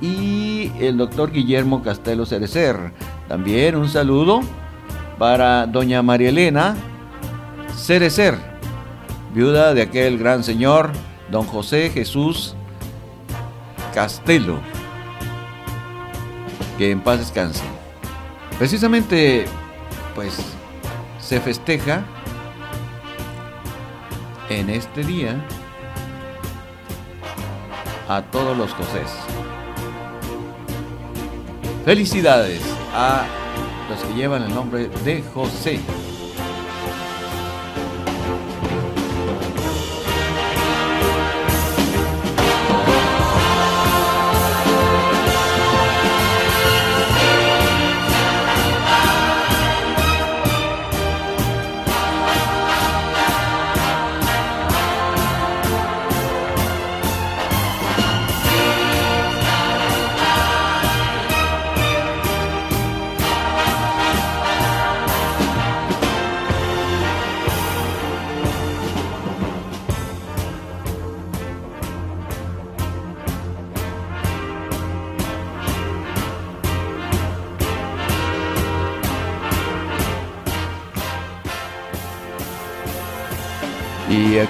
[0.00, 2.92] y el doctor Guillermo Castelo Cerecer.
[3.28, 4.40] También un saludo
[5.18, 6.74] para doña María Elena
[7.76, 8.36] Cerecer,
[9.32, 10.90] viuda de aquel gran señor,
[11.30, 12.56] don José Jesús
[13.94, 14.58] Castelo.
[16.78, 17.62] Que en paz descanse.
[18.58, 19.46] Precisamente,
[20.14, 20.38] pues,
[21.20, 22.04] se festeja
[24.48, 25.44] en este día
[28.08, 29.10] a todos los Josés.
[31.84, 32.62] Felicidades
[32.94, 33.24] a
[33.90, 35.80] los que llevan el nombre de José.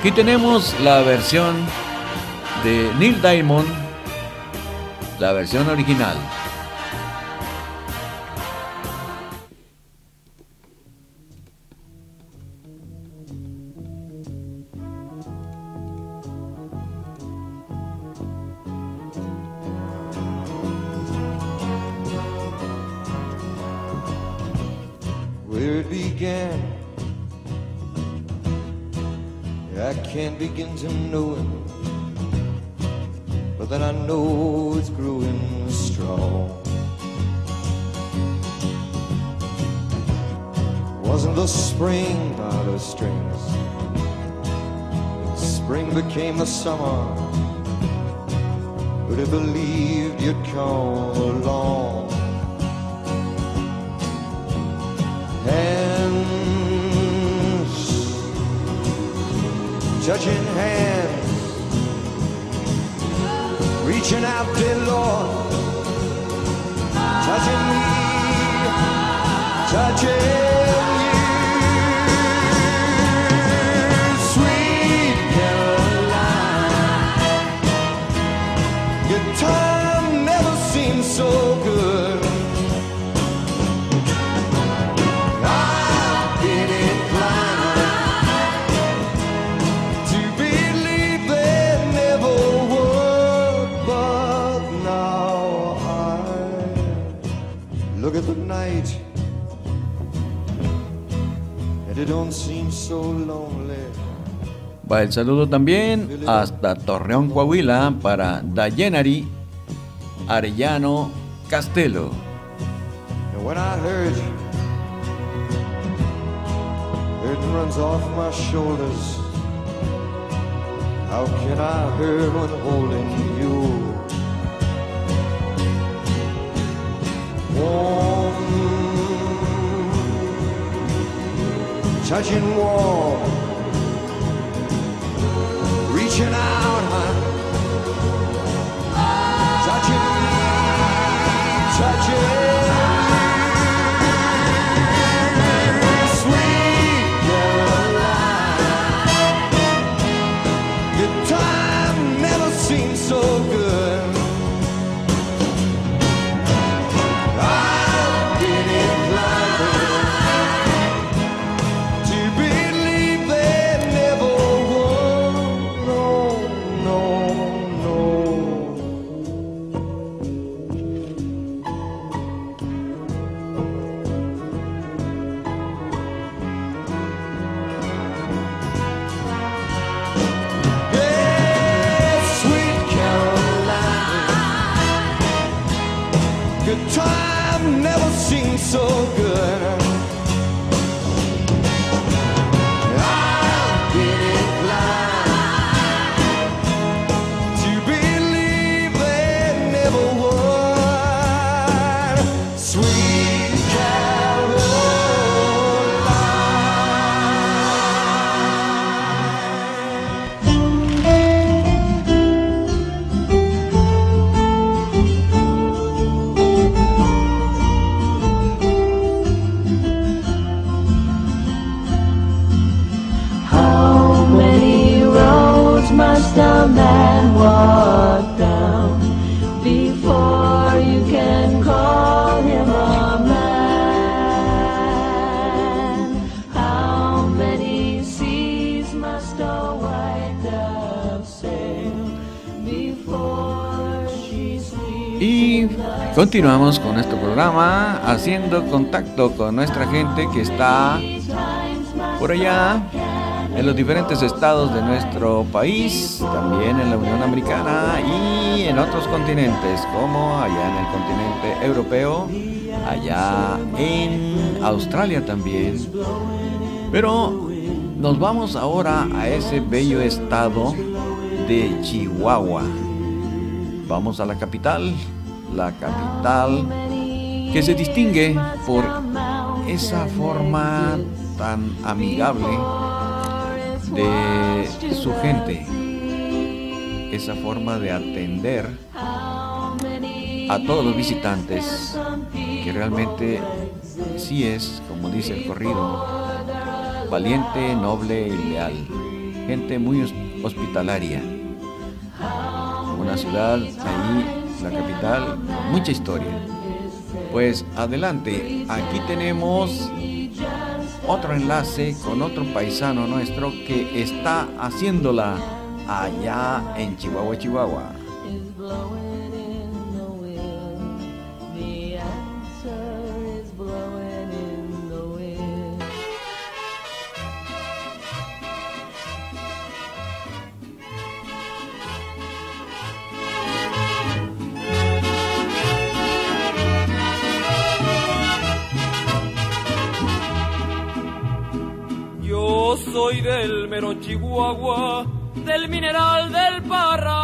[0.04, 1.56] Aquí tenemos la versión
[2.62, 3.66] de Neil Diamond,
[5.18, 6.14] la versión original.
[105.04, 109.28] El saludo también hasta Torreón, Coahuila, para Dayenari
[110.26, 111.10] Arellano
[111.48, 112.10] Castelo.
[117.24, 119.18] It runs off my shoulders,
[121.08, 123.08] how can I hurt when holding
[123.40, 123.56] you?
[127.58, 128.34] Warm,
[132.06, 133.33] touching warm,
[136.16, 136.83] reaching out,
[246.14, 251.00] continuamos con nuestro programa haciendo contacto con nuestra gente que está
[252.20, 252.80] por allá
[253.56, 259.08] en los diferentes estados de nuestro país, también en la Unión Americana y en otros
[259.08, 262.28] continentes, como allá en el continente europeo,
[262.88, 265.78] allá en Australia también.
[266.92, 267.48] Pero
[267.96, 270.74] nos vamos ahora a ese bello estado
[271.48, 272.62] de Chihuahua.
[273.88, 274.94] Vamos a la capital,
[275.52, 276.66] la capital
[277.52, 278.84] que se distingue por
[279.68, 280.98] esa forma
[281.38, 282.46] tan amigable
[283.92, 285.64] de su gente,
[287.12, 291.96] esa forma de atender a todos los visitantes,
[292.32, 293.40] que realmente
[294.16, 296.04] sí es, como dice el corrido,
[297.10, 298.72] valiente, noble y leal,
[299.46, 300.12] gente muy hos-
[300.42, 301.22] hospitalaria,
[302.98, 305.38] una ciudad ahí, la capital,
[305.70, 306.32] mucha historia.
[307.30, 309.90] Pues adelante, aquí tenemos
[311.06, 315.36] otro enlace con otro paisano nuestro que está haciéndola
[315.86, 317.92] allá en Chihuahua, Chihuahua.
[343.14, 345.06] Soy del mero Chihuahua,
[345.44, 347.22] del mineral del Parra.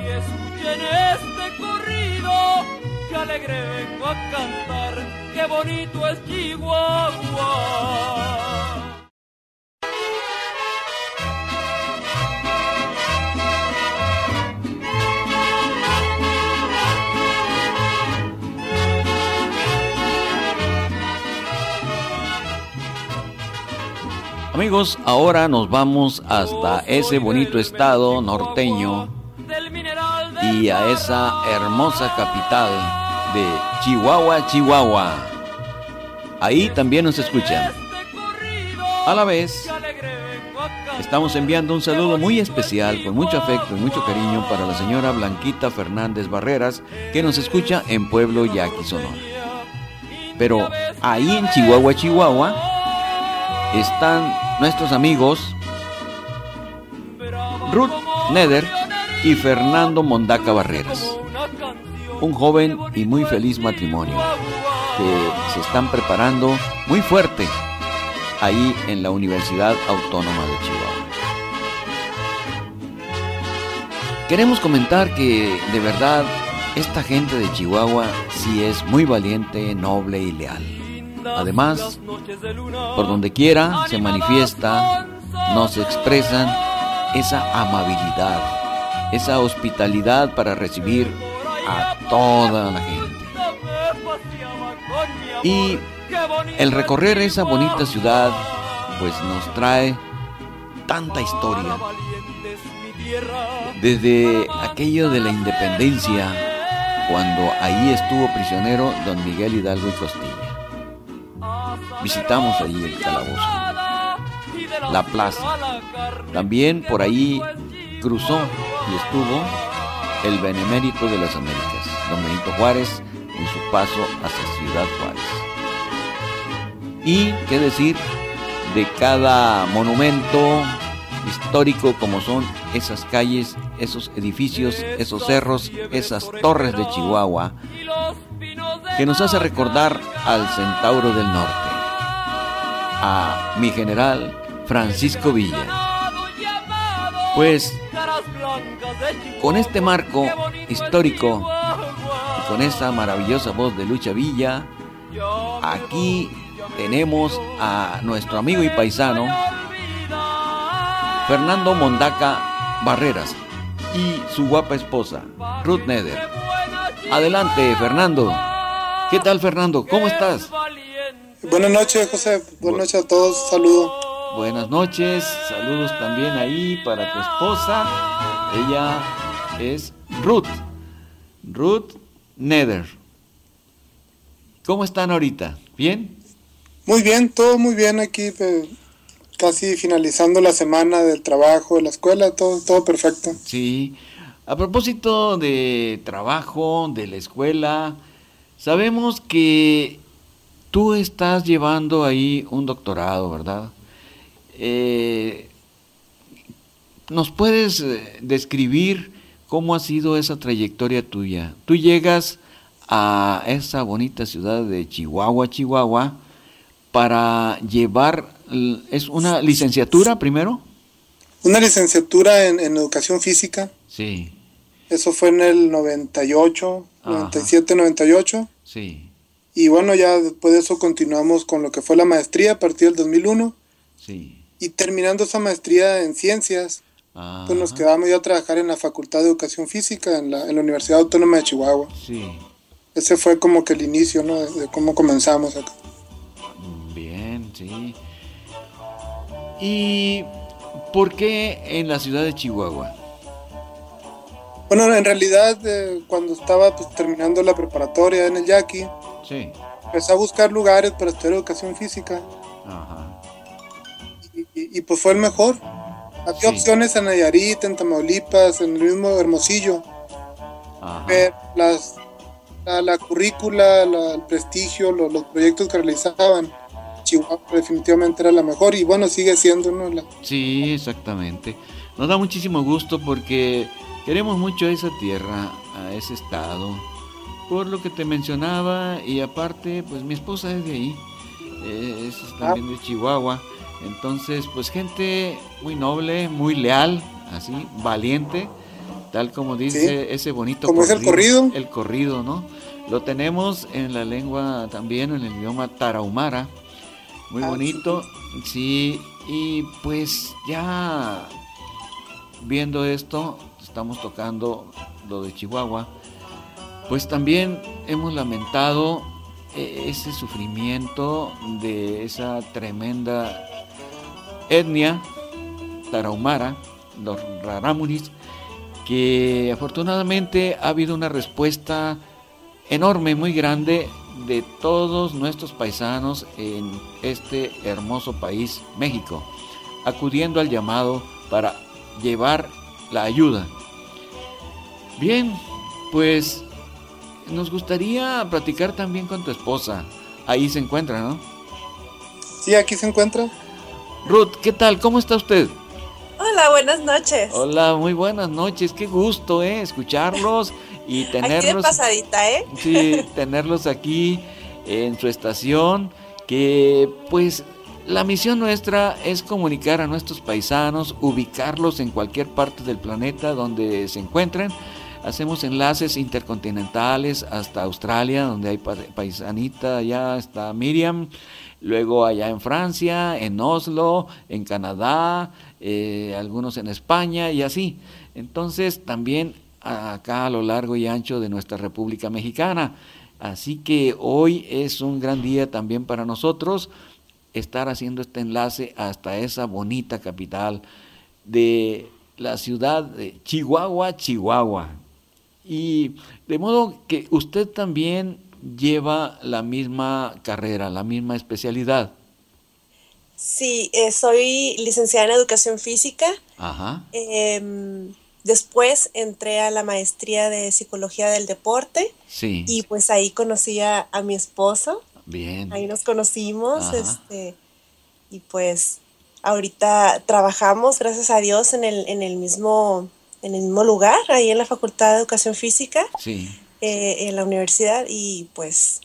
[0.00, 0.80] Y escuchen
[1.14, 2.32] este corrido,
[3.08, 4.94] que alegre vengo a cantar,
[5.34, 7.82] qué bonito es Chihuahua.
[24.54, 29.08] Amigos, ahora nos vamos hasta ese bonito estado norteño
[30.42, 32.70] y a esa hermosa capital
[33.32, 33.46] de
[33.82, 35.14] Chihuahua, Chihuahua.
[36.38, 37.72] Ahí también nos escuchan.
[39.06, 39.70] A la vez,
[41.00, 45.12] estamos enviando un saludo muy especial, con mucho afecto y mucho cariño para la señora
[45.12, 46.82] Blanquita Fernández Barreras,
[47.14, 49.16] que nos escucha en Pueblo Yaqui, Sonora.
[50.36, 50.68] Pero
[51.00, 52.54] ahí en Chihuahua, Chihuahua,
[53.74, 55.56] están nuestros amigos
[57.72, 57.90] Ruth
[58.32, 58.64] Neder
[59.24, 61.18] y Fernando Mondaca Barreras.
[62.20, 64.16] Un joven y muy feliz matrimonio
[64.96, 66.56] que se están preparando
[66.86, 67.44] muy fuerte
[68.40, 71.06] ahí en la Universidad Autónoma de Chihuahua.
[74.28, 76.24] Queremos comentar que de verdad
[76.76, 80.81] esta gente de Chihuahua sí es muy valiente, noble y leal.
[81.26, 81.98] Además,
[82.96, 85.06] por donde quiera se manifiesta,
[85.54, 86.48] nos expresan
[87.14, 91.12] esa amabilidad, esa hospitalidad para recibir
[91.68, 93.12] a toda la gente.
[95.42, 95.78] Y
[96.58, 98.30] el recorrer esa bonita ciudad,
[98.98, 99.96] pues nos trae
[100.86, 101.76] tanta historia.
[103.80, 106.28] Desde aquello de la independencia,
[107.10, 110.51] cuando ahí estuvo prisionero don Miguel Hidalgo y Costilla.
[112.02, 113.48] Visitamos allí el calabozo,
[114.90, 115.56] la plaza.
[116.32, 117.40] También por ahí
[118.00, 118.38] cruzó
[118.90, 119.42] y estuvo
[120.24, 123.02] el benemérito de las Américas, don Benito Juárez,
[123.36, 125.22] en su paso hacia Ciudad Juárez.
[127.04, 127.96] Y qué decir
[128.74, 130.62] de cada monumento
[131.28, 137.54] histórico como son esas calles, esos edificios, esos cerros, esas torres de Chihuahua,
[138.96, 141.68] que nos hace recordar al Centauro del Norte,
[143.02, 144.32] a mi general
[144.66, 145.66] Francisco Villa.
[147.34, 147.76] Pues
[149.40, 150.26] con este marco
[150.68, 151.46] histórico
[152.38, 154.64] y con esa maravillosa voz de Lucha Villa,
[155.62, 156.30] aquí
[156.76, 159.26] tenemos a nuestro amigo y paisano
[161.26, 163.34] Fernando Mondaca Barreras
[163.94, 165.22] y su guapa esposa,
[165.64, 166.28] Ruth Neder.
[167.10, 168.32] Adelante, Fernando.
[169.10, 169.86] ¿Qué tal, Fernando?
[169.86, 170.50] ¿Cómo estás?
[171.50, 172.40] Buenas noches, José.
[172.60, 173.50] Buenas noches a todos.
[173.50, 173.92] Saludo.
[174.36, 175.24] buenas noches.
[175.48, 177.84] Saludos también ahí para tu esposa.
[178.54, 179.02] Ella
[179.60, 179.92] es
[180.22, 180.46] Ruth.
[181.42, 181.94] Ruth
[182.36, 182.86] Nether.
[184.64, 185.58] ¿Cómo están ahorita?
[185.76, 186.16] ¿Bien?
[186.86, 188.30] Muy bien, todo muy bien aquí,
[189.36, 193.32] casi finalizando la semana del trabajo, de la escuela, todo, todo perfecto.
[193.44, 193.96] Sí.
[194.46, 197.96] A propósito de trabajo, de la escuela,
[198.58, 199.98] sabemos que
[200.72, 203.70] tú estás llevando ahí un doctorado, ¿verdad?
[204.58, 205.48] Eh,
[207.10, 209.12] ¿Nos puedes eh, describir
[209.48, 211.54] cómo ha sido esa trayectoria tuya?
[211.66, 212.38] Tú llegas
[212.88, 216.16] a esa bonita ciudad de Chihuahua, Chihuahua,
[216.90, 218.34] para llevar,
[218.90, 220.62] ¿es una licenciatura primero?
[221.44, 223.70] Una licenciatura en, en educación física.
[223.88, 224.32] Sí.
[224.88, 227.10] Eso fue en el 98, Ajá.
[227.10, 228.48] 97, 98.
[228.64, 229.11] Sí,
[229.54, 232.88] Y bueno, ya después de eso continuamos con lo que fue la maestría a partir
[232.88, 233.54] del 2001.
[233.96, 234.38] sí.
[234.58, 239.18] Y terminando esa maestría en ciencias, pues nos quedamos ya a trabajar en la Facultad
[239.18, 241.88] de Educación Física en la, en la Universidad Autónoma de Chihuahua.
[242.06, 242.22] Sí,
[242.94, 244.36] Ese fue como que el inicio, ¿no?
[244.36, 245.72] De, de cómo comenzamos acá.
[246.94, 247.92] bien, sí.
[249.60, 250.24] ¿Y
[250.92, 252.94] por qué en la ciudad de Chihuahua?
[254.74, 258.86] Bueno, en realidad, eh, cuando estaba pues, terminando la preparatoria en el Yaqui,
[259.28, 259.52] Sí.
[259.84, 262.22] empecé a buscar lugares para estudiar educación física
[262.66, 263.20] Ajá.
[264.32, 265.56] y, y- y, pues fue el mejor.
[266.26, 266.46] Había Sí.
[266.46, 269.82] opciones en Nayarit, en Tamaulipas, en el mismo Hermosillo,
[270.80, 271.04] Ajá.
[271.06, 271.96] pero las,
[272.64, 276.50] la, la currícula, la- el prestigio, lo- los proyectos que realizaban,
[277.04, 279.90] Chihuahua definitivamente era la mejor y bueno, sigue siendo, ¿no?
[279.90, 281.58] La- Sí, exactamente.
[281.98, 283.68] Nos da muchísimo gusto porque
[284.04, 286.70] queremos mucho a esa tierra, a ese estado,
[287.48, 290.96] por lo que te mencionaba y aparte, pues mi esposa es de ahí,
[291.64, 293.40] eh, es también de Chihuahua,
[293.84, 297.02] entonces, pues gente muy noble, muy leal,
[297.32, 297.52] así,
[297.82, 298.48] valiente,
[299.12, 301.50] tal como dice ese bonito Como es el corrido.
[301.54, 302.44] El corrido, ¿no?
[302.88, 306.48] Lo tenemos en la lengua también, en el idioma tarahumara.
[307.30, 308.02] Muy Ah, bonito,
[308.44, 311.26] sí, y pues ya
[312.42, 313.38] viendo esto,
[313.72, 314.66] estamos tocando
[315.08, 315.88] lo de Chihuahua,
[316.90, 319.00] pues también hemos lamentado
[319.56, 321.32] eh, ese sufrimiento
[321.62, 323.48] de esa tremenda
[324.50, 325.00] etnia
[325.90, 326.54] tarahumara,
[327.02, 328.10] los rarámuris,
[328.84, 331.96] que afortunadamente ha habido una respuesta
[332.68, 333.88] enorme, muy grande
[334.26, 339.24] de todos nuestros paisanos en este hermoso país, México,
[339.86, 341.56] acudiendo al llamado para
[342.02, 342.50] llevar
[342.92, 343.46] la ayuda.
[345.02, 345.36] Bien,
[345.90, 346.44] pues
[347.26, 349.84] nos gustaría platicar también con tu esposa.
[350.28, 351.18] Ahí se encuentra, ¿no?
[352.40, 353.28] Sí, aquí se encuentra.
[354.06, 354.78] Ruth, ¿qué tal?
[354.78, 355.48] ¿Cómo está usted?
[356.20, 357.34] Hola, buenas noches.
[357.34, 358.72] Hola, muy buenas noches.
[358.72, 359.62] Qué gusto, ¿eh?
[359.62, 360.52] Escucharlos
[360.86, 361.62] y Aquí de tenerlos.
[361.64, 362.46] pasadita, ¿eh?
[362.56, 364.20] Sí, tenerlos aquí
[364.66, 365.90] en su estación,
[366.28, 367.42] que pues
[367.88, 373.88] la misión nuestra es comunicar a nuestros paisanos, ubicarlos en cualquier parte del planeta donde
[373.88, 374.52] se encuentren.
[375.04, 381.08] Hacemos enlaces intercontinentales hasta Australia, donde hay pa- paisanita, allá está Miriam,
[381.60, 387.78] luego allá en Francia, en Oslo, en Canadá, eh, algunos en España y así.
[388.14, 392.76] Entonces también acá a lo largo y ancho de nuestra República Mexicana.
[393.18, 396.70] Así que hoy es un gran día también para nosotros
[397.34, 400.62] estar haciendo este enlace hasta esa bonita capital
[401.24, 401.88] de
[402.18, 404.68] la ciudad de Chihuahua, Chihuahua.
[405.44, 405.96] Y
[406.28, 408.18] de modo que usted también
[408.56, 411.92] lleva la misma carrera, la misma especialidad.
[413.16, 416.06] Sí, eh, soy licenciada en educación física.
[416.38, 416.84] Ajá.
[416.92, 417.94] Em,
[418.24, 422.44] después entré a la maestría de psicología del deporte Sí.
[422.48, 424.82] y pues ahí conocí a, a mi esposo.
[425.06, 425.52] Bien.
[425.52, 426.78] Ahí nos conocimos, Ajá.
[426.78, 427.34] este,
[428.10, 428.78] y pues
[429.22, 432.88] ahorita trabajamos, gracias a Dios, en el, en el mismo,
[433.22, 436.28] en el mismo lugar, ahí en la Facultad de Educación Física, Sí.
[436.60, 438.80] eh, en la universidad, y pues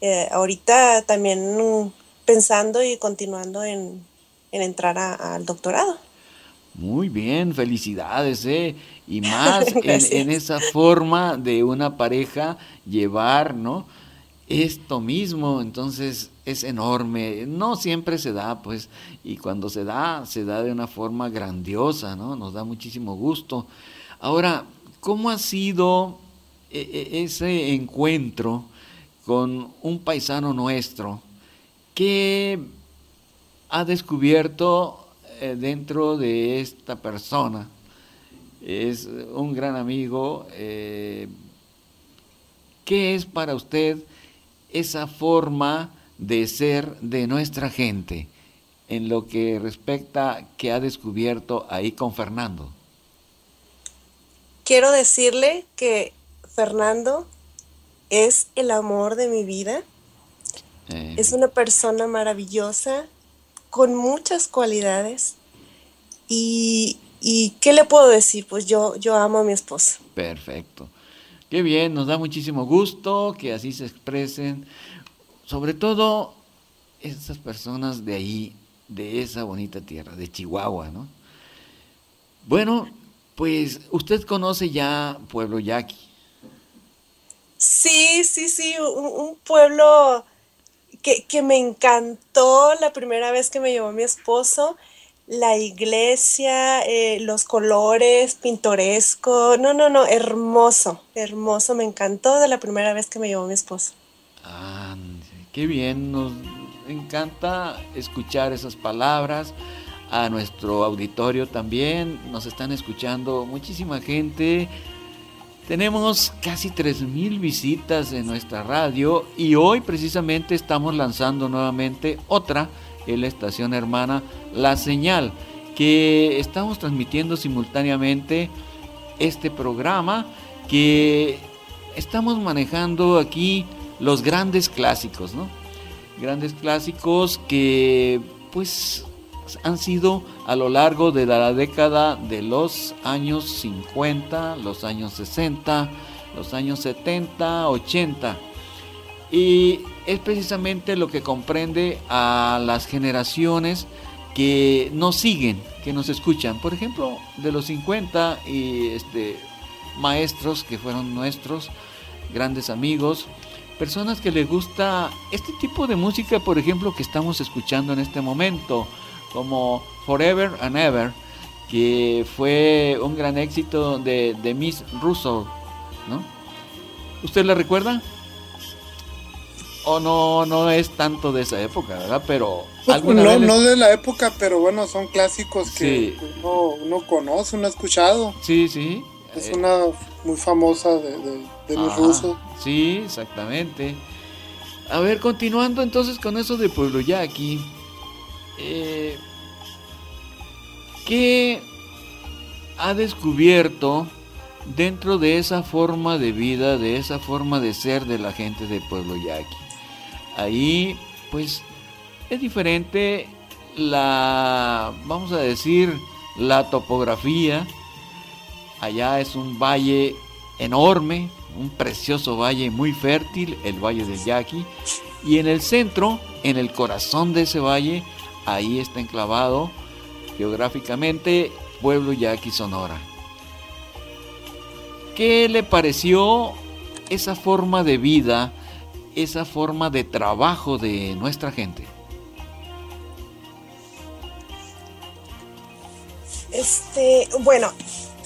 [0.00, 1.92] eh, ahorita también mm,
[2.24, 4.02] pensando y continuando en,
[4.52, 5.98] en entrar a- al doctorado.
[6.74, 8.74] Muy bien, felicidades, ¿eh?
[9.08, 13.86] Y más en esa forma de una pareja llevar, ¿no?
[14.48, 17.44] Esto mismo, entonces es enorme.
[17.46, 18.88] No siempre se da, pues,
[19.24, 22.36] y cuando se da, se da de una forma grandiosa, ¿no?
[22.36, 23.66] Nos da muchísimo gusto.
[24.20, 24.64] Ahora,
[25.00, 26.18] ¿cómo ha sido
[26.70, 26.80] e-
[27.12, 28.64] e- ese encuentro
[29.26, 31.20] con un paisano nuestro
[31.94, 32.60] que
[33.68, 35.08] ha descubierto
[35.40, 37.68] eh, dentro de esta persona?
[38.62, 40.46] Es un gran amigo.
[40.52, 41.28] eh,
[42.84, 43.98] ¿Qué es para usted
[44.72, 48.28] esa forma de ser de nuestra gente
[48.88, 52.70] en lo que respecta que ha descubierto ahí con Fernando?
[54.64, 56.12] Quiero decirle que
[56.54, 57.26] Fernando
[58.10, 59.82] es el amor de mi vida.
[60.88, 63.06] Eh, Es una persona maravillosa,
[63.70, 65.34] con muchas cualidades.
[66.28, 68.46] Y, y ¿qué le puedo decir?
[68.48, 69.98] Pues yo, yo amo a mi esposo.
[70.14, 70.88] Perfecto.
[71.50, 74.66] Qué bien, nos da muchísimo gusto que así se expresen,
[75.46, 76.34] sobre todo
[77.00, 78.56] esas personas de ahí,
[78.88, 81.06] de esa bonita tierra, de Chihuahua, ¿no?
[82.46, 82.88] Bueno,
[83.34, 85.96] pues usted conoce ya Pueblo Yaqui.
[87.56, 90.24] Sí, sí, sí, un, un pueblo
[91.02, 94.76] que, que me encantó la primera vez que me llevó mi esposo.
[95.26, 99.56] La iglesia, eh, los colores, pintoresco.
[99.58, 101.74] No, no, no, hermoso, hermoso.
[101.74, 103.92] Me encantó de la primera vez que me llevó mi esposo.
[104.44, 104.96] Ah,
[105.56, 106.32] qué bien, nos
[106.86, 109.54] encanta escuchar esas palabras.
[110.10, 114.68] A nuestro auditorio también nos están escuchando muchísima gente.
[115.66, 122.68] Tenemos casi 3.000 visitas en nuestra radio y hoy precisamente estamos lanzando nuevamente otra
[123.06, 124.22] en la estación hermana
[124.54, 125.32] La Señal,
[125.74, 128.50] que estamos transmitiendo simultáneamente
[129.18, 130.26] este programa
[130.68, 131.38] que
[131.96, 133.64] estamos manejando aquí
[134.00, 135.48] los grandes clásicos, ¿no?
[136.20, 138.20] Grandes clásicos que
[138.52, 139.04] pues
[139.62, 145.90] han sido a lo largo de la década de los años 50, los años 60,
[146.34, 148.36] los años 70, 80.
[149.30, 153.86] Y es precisamente lo que comprende a las generaciones
[154.34, 156.60] que nos siguen, que nos escuchan.
[156.60, 159.36] Por ejemplo, de los 50 y este,
[159.98, 161.70] maestros que fueron nuestros
[162.32, 163.26] grandes amigos,
[163.78, 168.20] personas que les gusta este tipo de música, por ejemplo, que estamos escuchando en este
[168.20, 168.86] momento,
[169.32, 171.12] como Forever and Ever,
[171.70, 175.44] que fue un gran éxito de, de Miss Russell,
[176.08, 176.22] ¿no?
[177.22, 178.02] ¿Usted la recuerda?
[179.84, 182.22] O no, no es tanto de esa época, ¿verdad?
[182.26, 182.64] Pero
[183.04, 186.26] No, les- no de la época, pero bueno, son clásicos que Sí.
[186.42, 188.34] uno, uno conoce, uno ha escuchado.
[188.42, 189.04] Sí, sí.
[189.34, 189.76] Es Eh, una
[190.24, 191.38] muy famosa de, de,
[191.68, 192.36] de Russo.
[192.58, 193.94] Sí, exactamente.
[194.90, 197.60] A ver, continuando entonces con eso de Pueblo Yaqui.
[198.58, 199.18] Eh,
[201.06, 201.60] ¿Qué
[202.78, 204.06] ha descubierto
[204.76, 208.80] dentro de esa forma de vida, de esa forma de ser de la gente de
[208.80, 209.56] Pueblo Yaqui?
[210.36, 210.96] Ahí,
[211.30, 211.62] pues,
[212.30, 213.28] es diferente
[213.76, 215.92] la, vamos a decir,
[216.36, 217.66] la topografía.
[218.80, 220.14] Allá es un valle
[220.58, 224.64] enorme, un precioso valle muy fértil, el Valle del Yaqui.
[225.24, 228.02] Y en el centro, en el corazón de ese valle,
[228.44, 229.70] ahí está enclavado
[230.38, 231.50] geográficamente
[231.80, 232.98] Pueblo Yaqui, Sonora.
[235.14, 236.52] ¿Qué le pareció
[237.08, 238.52] esa forma de vida,
[239.14, 241.86] esa forma de trabajo de nuestra gente?
[246.52, 247.70] Este, bueno,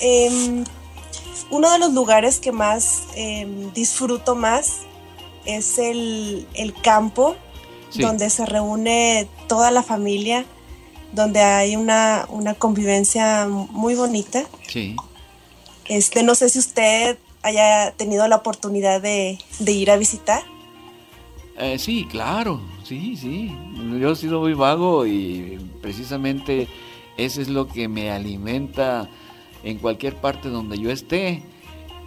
[0.01, 0.65] em,
[1.51, 4.79] uno de los lugares que más em, disfruto más
[5.45, 7.37] es el, el campo,
[7.91, 8.03] Sí.
[8.03, 10.45] donde se reúne toda la familia,
[11.12, 14.45] donde hay una, una convivencia muy bonita.
[14.69, 14.95] Sí.
[15.87, 20.45] Este, no sé si usted haya tenido la oportunidad de, de ir a visitar.
[21.59, 23.53] Eh, sí, claro, sí, sí.
[24.01, 26.69] Yo he sido muy vago y precisamente
[27.17, 29.11] eso es lo que me alimenta
[29.65, 31.43] en cualquier parte donde yo esté.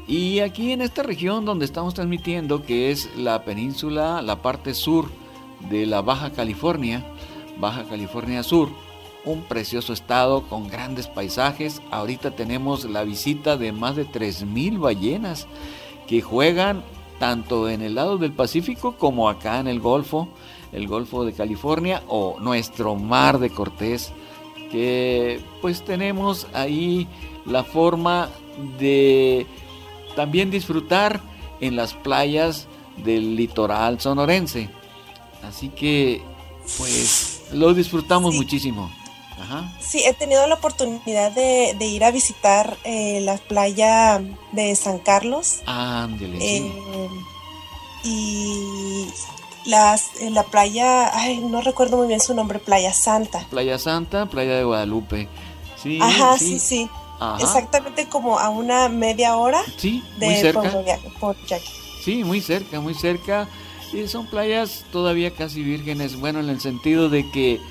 [0.08, 5.10] Y aquí en esta región donde estamos transmitiendo, que es la península, la parte sur
[5.70, 7.06] de la Baja California,
[7.58, 8.70] Baja California Sur,
[9.26, 11.82] un precioso estado con grandes paisajes.
[11.92, 15.48] Ahorita tenemos la visita de más de 3.000 ballenas
[16.08, 16.84] que juegan
[17.20, 20.28] tanto en el lado del Pacífico como acá en el Golfo,
[20.74, 24.12] el Golfo de California o nuestro Mar de Cortés,
[24.72, 27.08] que pues tenemos ahí
[27.46, 28.30] la forma
[28.80, 29.46] de
[30.16, 31.22] también disfrutar
[31.60, 32.68] en las playas
[32.98, 34.70] del litoral sonorense.
[35.48, 36.22] Así que
[36.78, 38.92] pues lo disfrutamos muchísimo.
[39.40, 39.74] Ajá.
[39.82, 44.22] Sí, he tenido la oportunidad de, de ir a visitar eh, la playa
[44.52, 45.62] de San Carlos.
[45.66, 46.46] Ándele, sí.
[46.46, 47.10] Eh,
[48.04, 49.08] y
[49.66, 53.46] las, eh, la playa, ay, no recuerdo muy bien su nombre, Playa Santa.
[53.50, 55.28] Playa Santa, Playa de Guadalupe.
[55.82, 56.90] Sí, Ajá, sí, sí.
[57.24, 57.44] Ajá.
[57.44, 60.72] Exactamente como a una media hora Sí, de muy cerca.
[62.02, 63.48] Sí, muy cerca, muy cerca.
[63.94, 67.62] Y son playas todavía casi vírgenes, bueno, en el sentido de que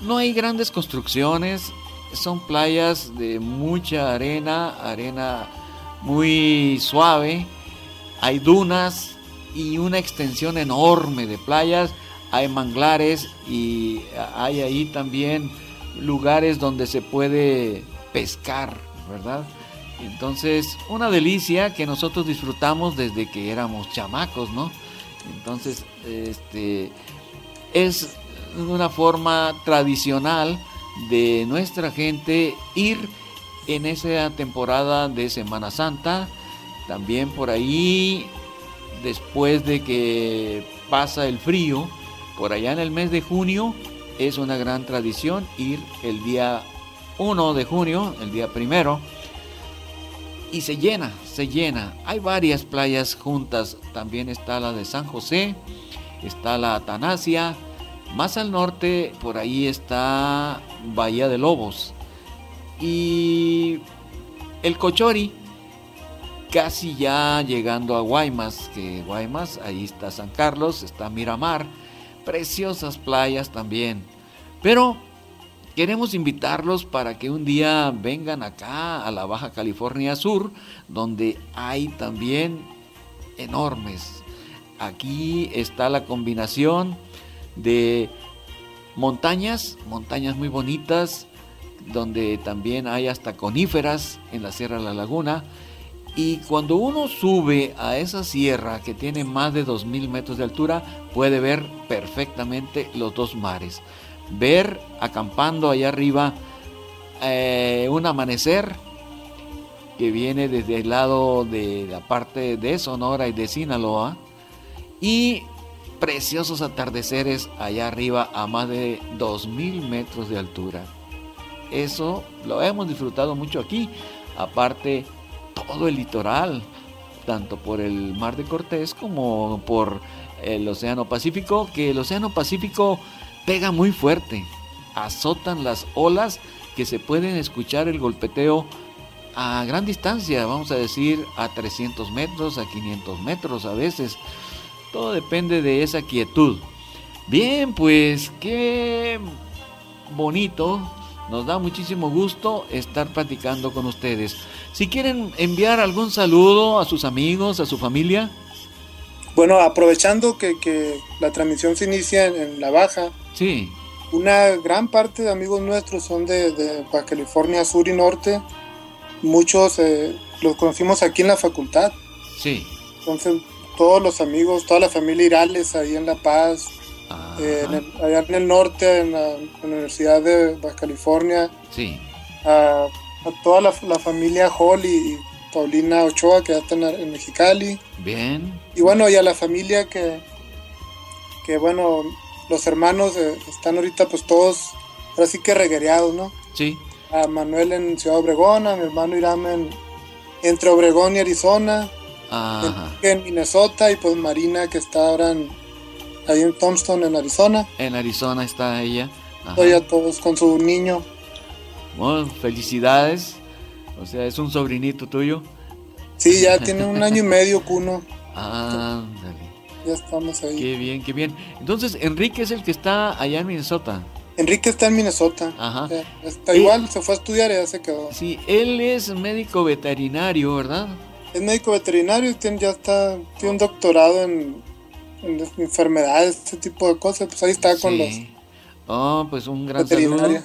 [0.00, 1.72] no hay grandes construcciones,
[2.12, 5.46] son playas de mucha arena, arena
[6.02, 7.46] muy suave,
[8.20, 9.16] hay dunas
[9.54, 11.90] y una extensión enorme de playas,
[12.30, 14.02] hay manglares y
[14.34, 15.50] hay ahí también
[16.00, 18.76] lugares donde se puede pescar,
[19.08, 19.44] ¿verdad?
[20.00, 24.70] Entonces, una delicia que nosotros disfrutamos desde que éramos chamacos, ¿no?
[25.34, 26.92] Entonces, este
[27.74, 28.16] es
[28.56, 30.58] una forma tradicional
[31.10, 33.08] de nuestra gente ir
[33.66, 36.28] en esa temporada de Semana Santa,
[36.86, 38.26] también por ahí
[39.02, 41.88] después de que pasa el frío,
[42.38, 43.74] por allá en el mes de junio
[44.18, 46.62] es una gran tradición ir el día
[47.18, 49.00] 1 de junio, el día primero,
[50.52, 51.94] y se llena, se llena.
[52.06, 55.54] Hay varias playas juntas, también está la de San José,
[56.22, 57.54] está la Atanasia,
[58.14, 60.62] más al norte por ahí está
[60.94, 61.92] Bahía de Lobos
[62.80, 63.80] y
[64.62, 65.32] el Cochori,
[66.50, 71.66] casi ya llegando a Guaymas, que Guaymas, ahí está San Carlos, está Miramar,
[72.24, 74.04] preciosas playas también.
[74.62, 74.96] Pero
[75.78, 80.50] queremos invitarlos para que un día vengan acá a la Baja California Sur,
[80.88, 82.58] donde hay también
[83.36, 84.24] enormes.
[84.80, 86.96] Aquí está la combinación
[87.54, 88.10] de
[88.96, 91.28] montañas, montañas muy bonitas,
[91.92, 95.44] donde también hay hasta coníferas en la Sierra de la Laguna.
[96.16, 100.82] Y cuando uno sube a esa sierra que tiene más de 2.000 metros de altura,
[101.14, 103.80] puede ver perfectamente los dos mares.
[104.30, 106.34] Ver acampando allá arriba
[107.22, 108.74] eh, un amanecer
[109.98, 114.16] que viene desde el lado de la parte de Sonora y de Sinaloa.
[115.00, 115.42] Y
[115.98, 120.84] preciosos atardeceres allá arriba a más de 2.000 metros de altura.
[121.70, 123.90] Eso lo hemos disfrutado mucho aquí.
[124.36, 125.04] Aparte,
[125.54, 126.62] todo el litoral,
[127.26, 130.00] tanto por el Mar de Cortés como por
[130.42, 133.00] el Océano Pacífico, que el Océano Pacífico
[133.48, 134.44] pega muy fuerte.
[134.94, 136.38] Azotan las olas
[136.76, 138.66] que se pueden escuchar el golpeteo
[139.34, 144.18] a gran distancia, vamos a decir a 300 metros, a 500 metros a veces.
[144.92, 146.58] Todo depende de esa quietud.
[147.26, 149.18] Bien, pues qué
[150.14, 150.82] bonito.
[151.30, 154.36] Nos da muchísimo gusto estar platicando con ustedes.
[154.74, 158.30] Si quieren enviar algún saludo a sus amigos, a su familia.
[159.34, 163.70] Bueno, aprovechando que, la transmisión se inicia en la baja, Sí,
[164.12, 168.40] una gran parte de amigos nuestros son de, de Baja California Sur y Norte.
[169.22, 171.92] Muchos eh, los conocimos aquí en la facultad.
[172.42, 172.66] sí.
[173.00, 173.40] Entonces,
[173.78, 176.66] todos los amigos, toda la familia Irales ahí en La Paz,
[177.40, 181.48] eh, en el- allá en el norte, en la, en la Universidad de Baja California,
[181.70, 181.98] Sí.
[182.44, 182.84] a,
[183.24, 185.16] a toda la, la familia Hall y
[185.54, 187.78] Paulina Ochoa que ya están en Mexicali.
[187.98, 188.52] Bien.
[188.74, 190.20] Y bueno, y a la familia que,
[191.46, 192.02] que bueno,
[192.48, 194.70] los hermanos eh, están ahorita pues todos,
[195.12, 196.32] ahora sí que reguereados, ¿no?
[196.54, 196.76] Sí.
[197.10, 199.70] A Manuel en Ciudad Obregón, a mi hermano Irán en,
[200.42, 201.90] entre Obregón y Arizona,
[202.30, 202.94] Ajá.
[203.02, 205.48] En Minnesota y pues Marina que está ahora en,
[206.26, 207.66] ahí en Thompson, en Arizona.
[207.78, 209.08] En Arizona está ella.
[209.48, 211.02] Estoy a todos con su niño.
[211.96, 213.36] Bueno, felicidades.
[214.00, 215.42] O sea, es un sobrinito tuyo.
[216.18, 218.02] Sí, ya tiene un año y medio, Cuno.
[218.34, 219.37] Ándale.
[219.88, 220.56] Ya estamos ahí.
[220.56, 221.34] Qué bien, qué bien.
[221.60, 224.02] Entonces, Enrique es el que está allá en Minnesota.
[224.36, 225.54] Enrique está en Minnesota.
[225.56, 225.88] Ajá.
[226.22, 228.10] Está Eh, igual, se fue a estudiar y ya se quedó.
[228.12, 230.88] Sí, él es médico veterinario, ¿verdad?
[231.32, 234.62] Es médico veterinario y tiene, ya está, tiene un doctorado en,
[235.56, 237.28] enfermedades, este tipo de cosas.
[237.28, 238.28] Pues ahí está con los Sí.
[238.86, 240.42] Oh, pues un gran saludo.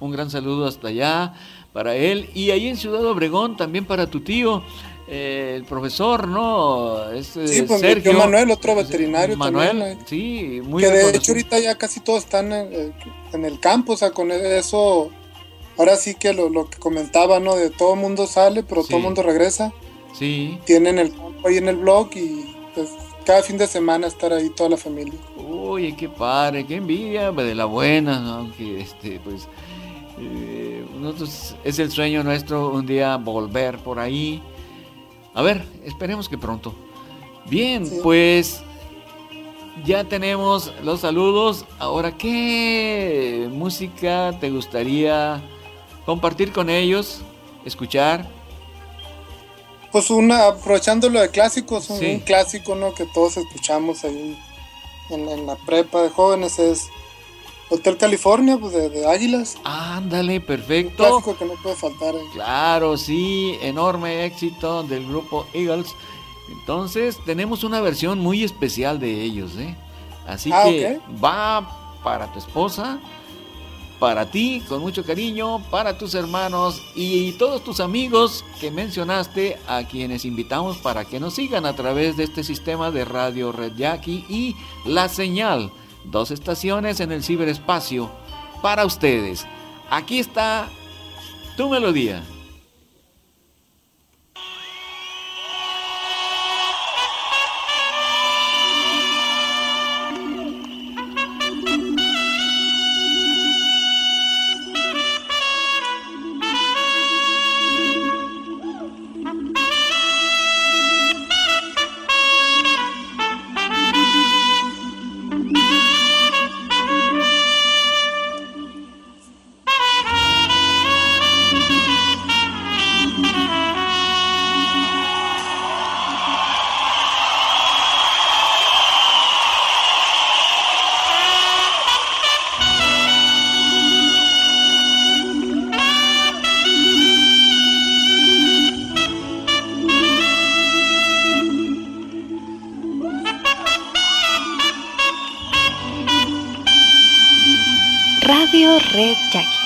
[0.00, 1.32] Un gran saludo hasta allá
[1.72, 2.28] para él.
[2.34, 4.64] Y ahí en Ciudad Obregón también para tu tío,
[5.10, 7.10] eh, el profesor, ¿no?
[7.12, 8.12] Este, Sí, pues Sergio.
[8.12, 9.92] yo Manuel, otro veterinario Manuel, también.
[9.92, 9.98] eh.
[10.06, 12.92] sí, muy que de hecho ahorita ya casi todos están en, eh,
[13.32, 15.10] en el campo, o sea, con eso,
[15.78, 17.56] ahora sí que lo, lo que comentaba, ¿no?
[17.56, 18.90] De todo mundo sale, pero Sí.
[18.90, 19.72] todo mundo regresa.
[20.12, 20.58] Sí.
[20.66, 22.90] Tienen el campo ahí en el blog y pues
[23.24, 25.18] cada fin de semana estar ahí toda la familia.
[25.50, 28.30] Oye, qué padre, qué envidia de la buena, ¿no?
[28.34, 29.48] aunque este, pues,
[30.20, 34.42] eh, nosotros es el sueño nuestro un día volver por ahí.
[35.38, 36.74] A ver, esperemos que pronto.
[37.48, 38.60] Bien, pues
[39.84, 41.64] ya tenemos los saludos.
[41.78, 45.40] Ahora, ¿qué música te gustaría
[46.04, 47.20] compartir con ellos?
[47.64, 48.28] Escuchar.
[49.92, 52.06] Pues una, aprovechando lo de clásicos, un, Sí.
[52.14, 52.92] un clásico ¿no?
[52.92, 54.36] que todos escuchamos ahí
[55.10, 56.88] en, en la prepa de jóvenes es
[57.70, 59.56] Hotel California, pues de, de Águilas.
[59.64, 60.96] Ándale, Un perfecto.
[61.04, 62.22] clásico que no puede faltar ahí.
[62.32, 65.88] Claro, sí, enorme éxito del grupo Eagles.
[66.50, 69.76] Entonces, tenemos una versión muy especial de ellos, ¿eh?
[70.26, 72.98] Así Ah, que va para tu esposa,
[73.98, 79.82] para ti, con mucho cariño, para tus hermanos y todos tus amigos que mencionaste, a
[79.84, 84.24] quienes invitamos para que nos sigan a través de este sistema de radio Red Jackie
[84.28, 84.54] y
[84.86, 85.70] La Señal,
[86.10, 88.10] dos estaciones en el ciberespacio
[88.62, 89.46] para ustedes.
[89.90, 90.68] Aquí está
[91.56, 92.22] tu melodía.
[149.08, 149.57] Radio Red Jackie.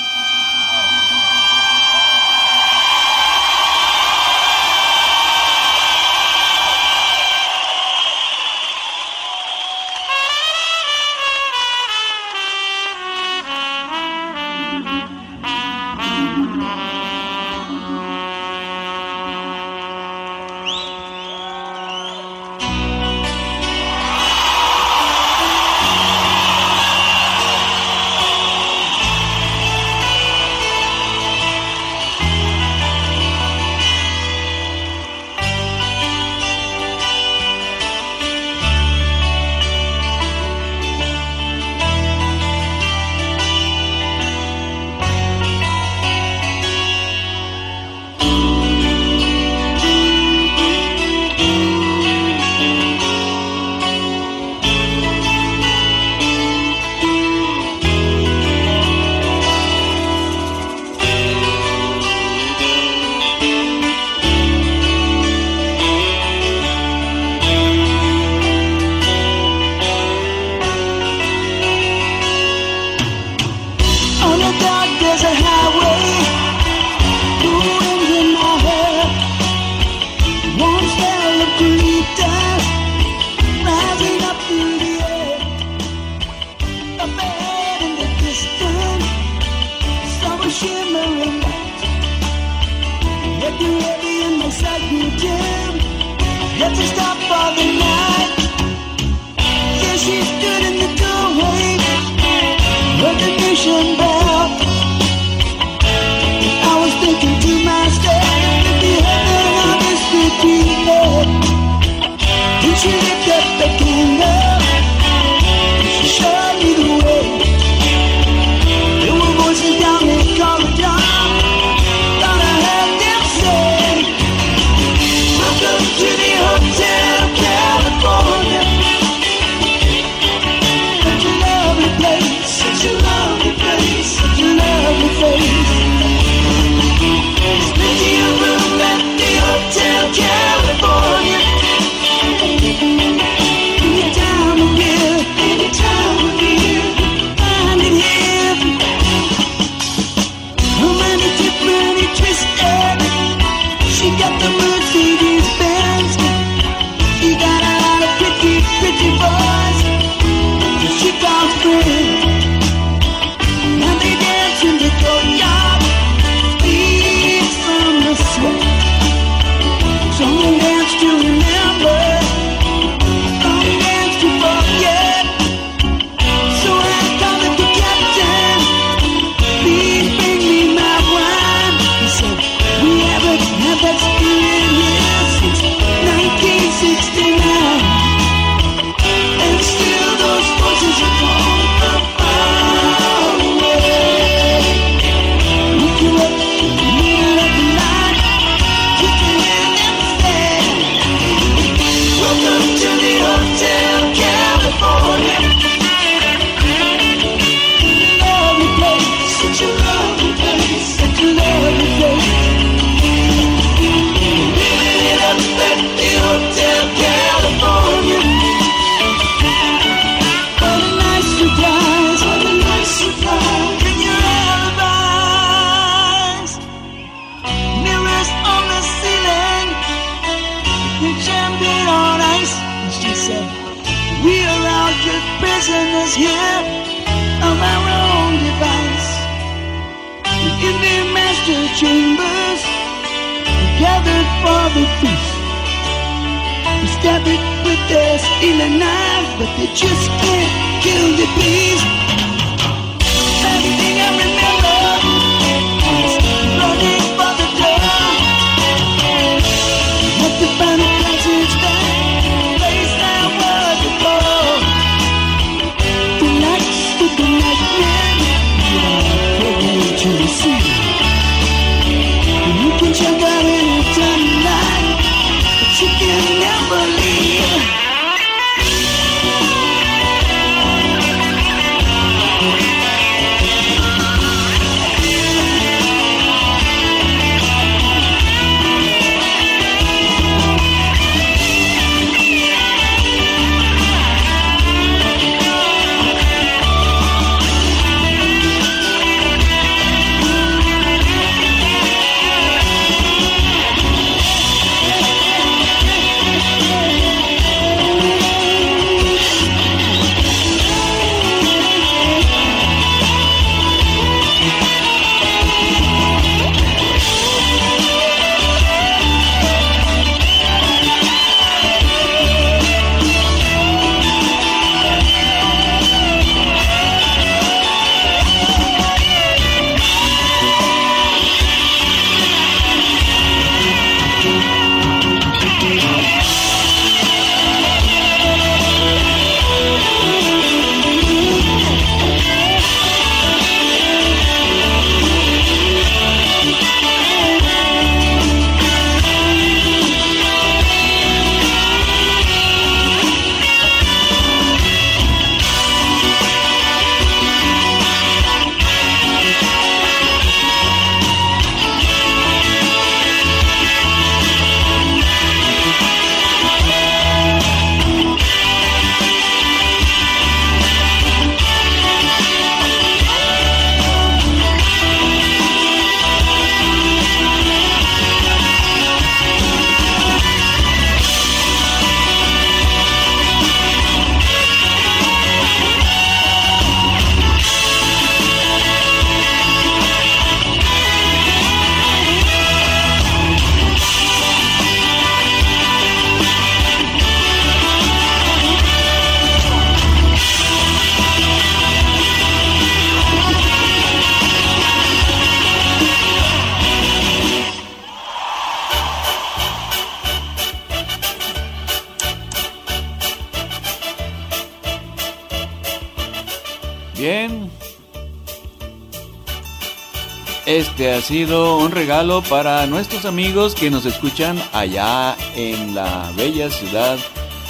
[420.63, 426.49] Este ha sido un regalo para nuestros amigos que nos escuchan allá en la bella
[426.49, 426.97] ciudad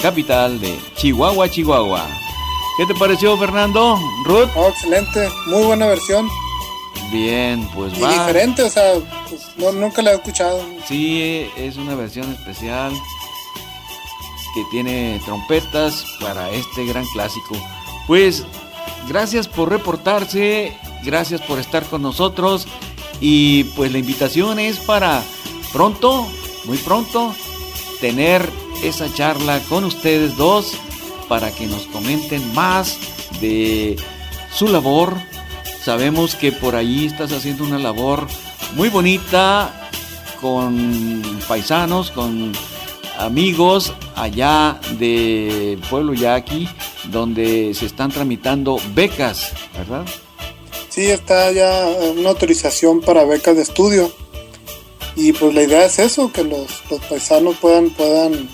[0.02, 2.04] capital de Chihuahua, Chihuahua.
[2.76, 3.98] ¿Qué te pareció, Fernando?
[4.24, 4.48] Ruth.
[4.56, 6.28] Oh, excelente, muy buena versión.
[7.12, 8.10] Bien, pues Y va.
[8.10, 8.94] diferente, o sea,
[9.28, 10.60] pues, no- nunca la he escuchado.
[10.88, 12.92] Sí, es una versión especial
[14.54, 17.54] que tiene trompetas para este gran clásico.
[18.08, 18.44] Pues
[19.08, 22.66] gracias por reportarse, gracias por estar con nosotros
[23.20, 25.22] y pues la invitación es para
[25.72, 26.26] pronto,
[26.64, 27.34] muy pronto,
[28.00, 28.48] tener
[28.82, 30.72] esa charla con ustedes dos
[31.28, 32.98] para que nos comenten más
[33.40, 33.96] de
[34.52, 35.16] su labor.
[35.82, 38.26] Sabemos que por ahí estás haciendo una labor
[38.74, 39.90] muy bonita
[40.40, 42.52] con paisanos, con
[43.18, 46.68] amigos allá de Pueblo Yaqui,
[47.10, 50.04] donde se están tramitando becas, ¿verdad?
[50.94, 54.12] Sí, está ya una autorización para becas de estudio.
[55.16, 58.48] Y pues la idea es eso, que los, los paisanos puedan, puedan,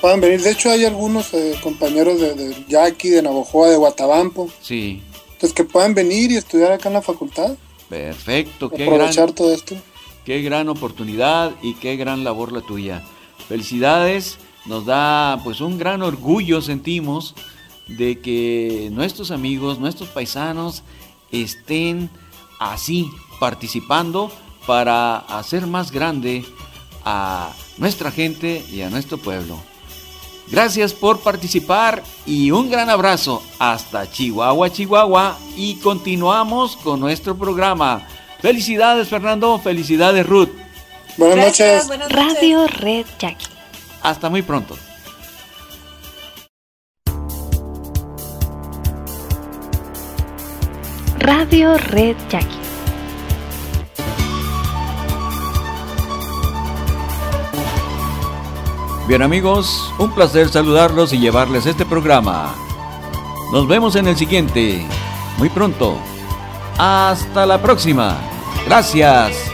[0.00, 0.40] puedan venir.
[0.40, 5.02] De hecho hay algunos eh, compañeros de, de Yaqui, de Navojoa, de Guatabampo, Sí,
[5.32, 7.54] entonces que puedan venir y estudiar acá en la facultad,
[7.90, 9.76] perfecto, qué aprovechar gran, todo esto.
[10.24, 13.02] qué gran oportunidad y qué gran labor la tuya.
[13.46, 17.34] Felicidades, nos da pues un gran orgullo sentimos
[17.88, 20.82] de que nuestros amigos, nuestros paisanos
[21.32, 22.10] estén
[22.58, 23.10] así,
[23.40, 24.30] participando
[24.66, 26.44] para hacer más grande
[27.04, 29.58] a nuestra gente y a nuestro pueblo.
[30.48, 38.06] Gracias por participar y un gran abrazo hasta Chihuahua, Chihuahua y continuamos con nuestro programa.
[38.40, 40.50] Felicidades Fernando, felicidades Ruth.
[41.16, 41.86] Buenas Gracias, noches.
[41.86, 42.34] buenas noches.
[42.34, 43.46] Radio Red Jackie.
[44.02, 44.76] Hasta muy pronto.
[51.22, 52.48] Radio Red Jackie.
[59.06, 62.52] Bien amigos, un placer saludarlos y llevarles este programa.
[63.52, 64.84] Nos vemos en el siguiente,
[65.38, 65.96] muy pronto.
[66.76, 68.16] Hasta la próxima.
[68.66, 69.51] Gracias.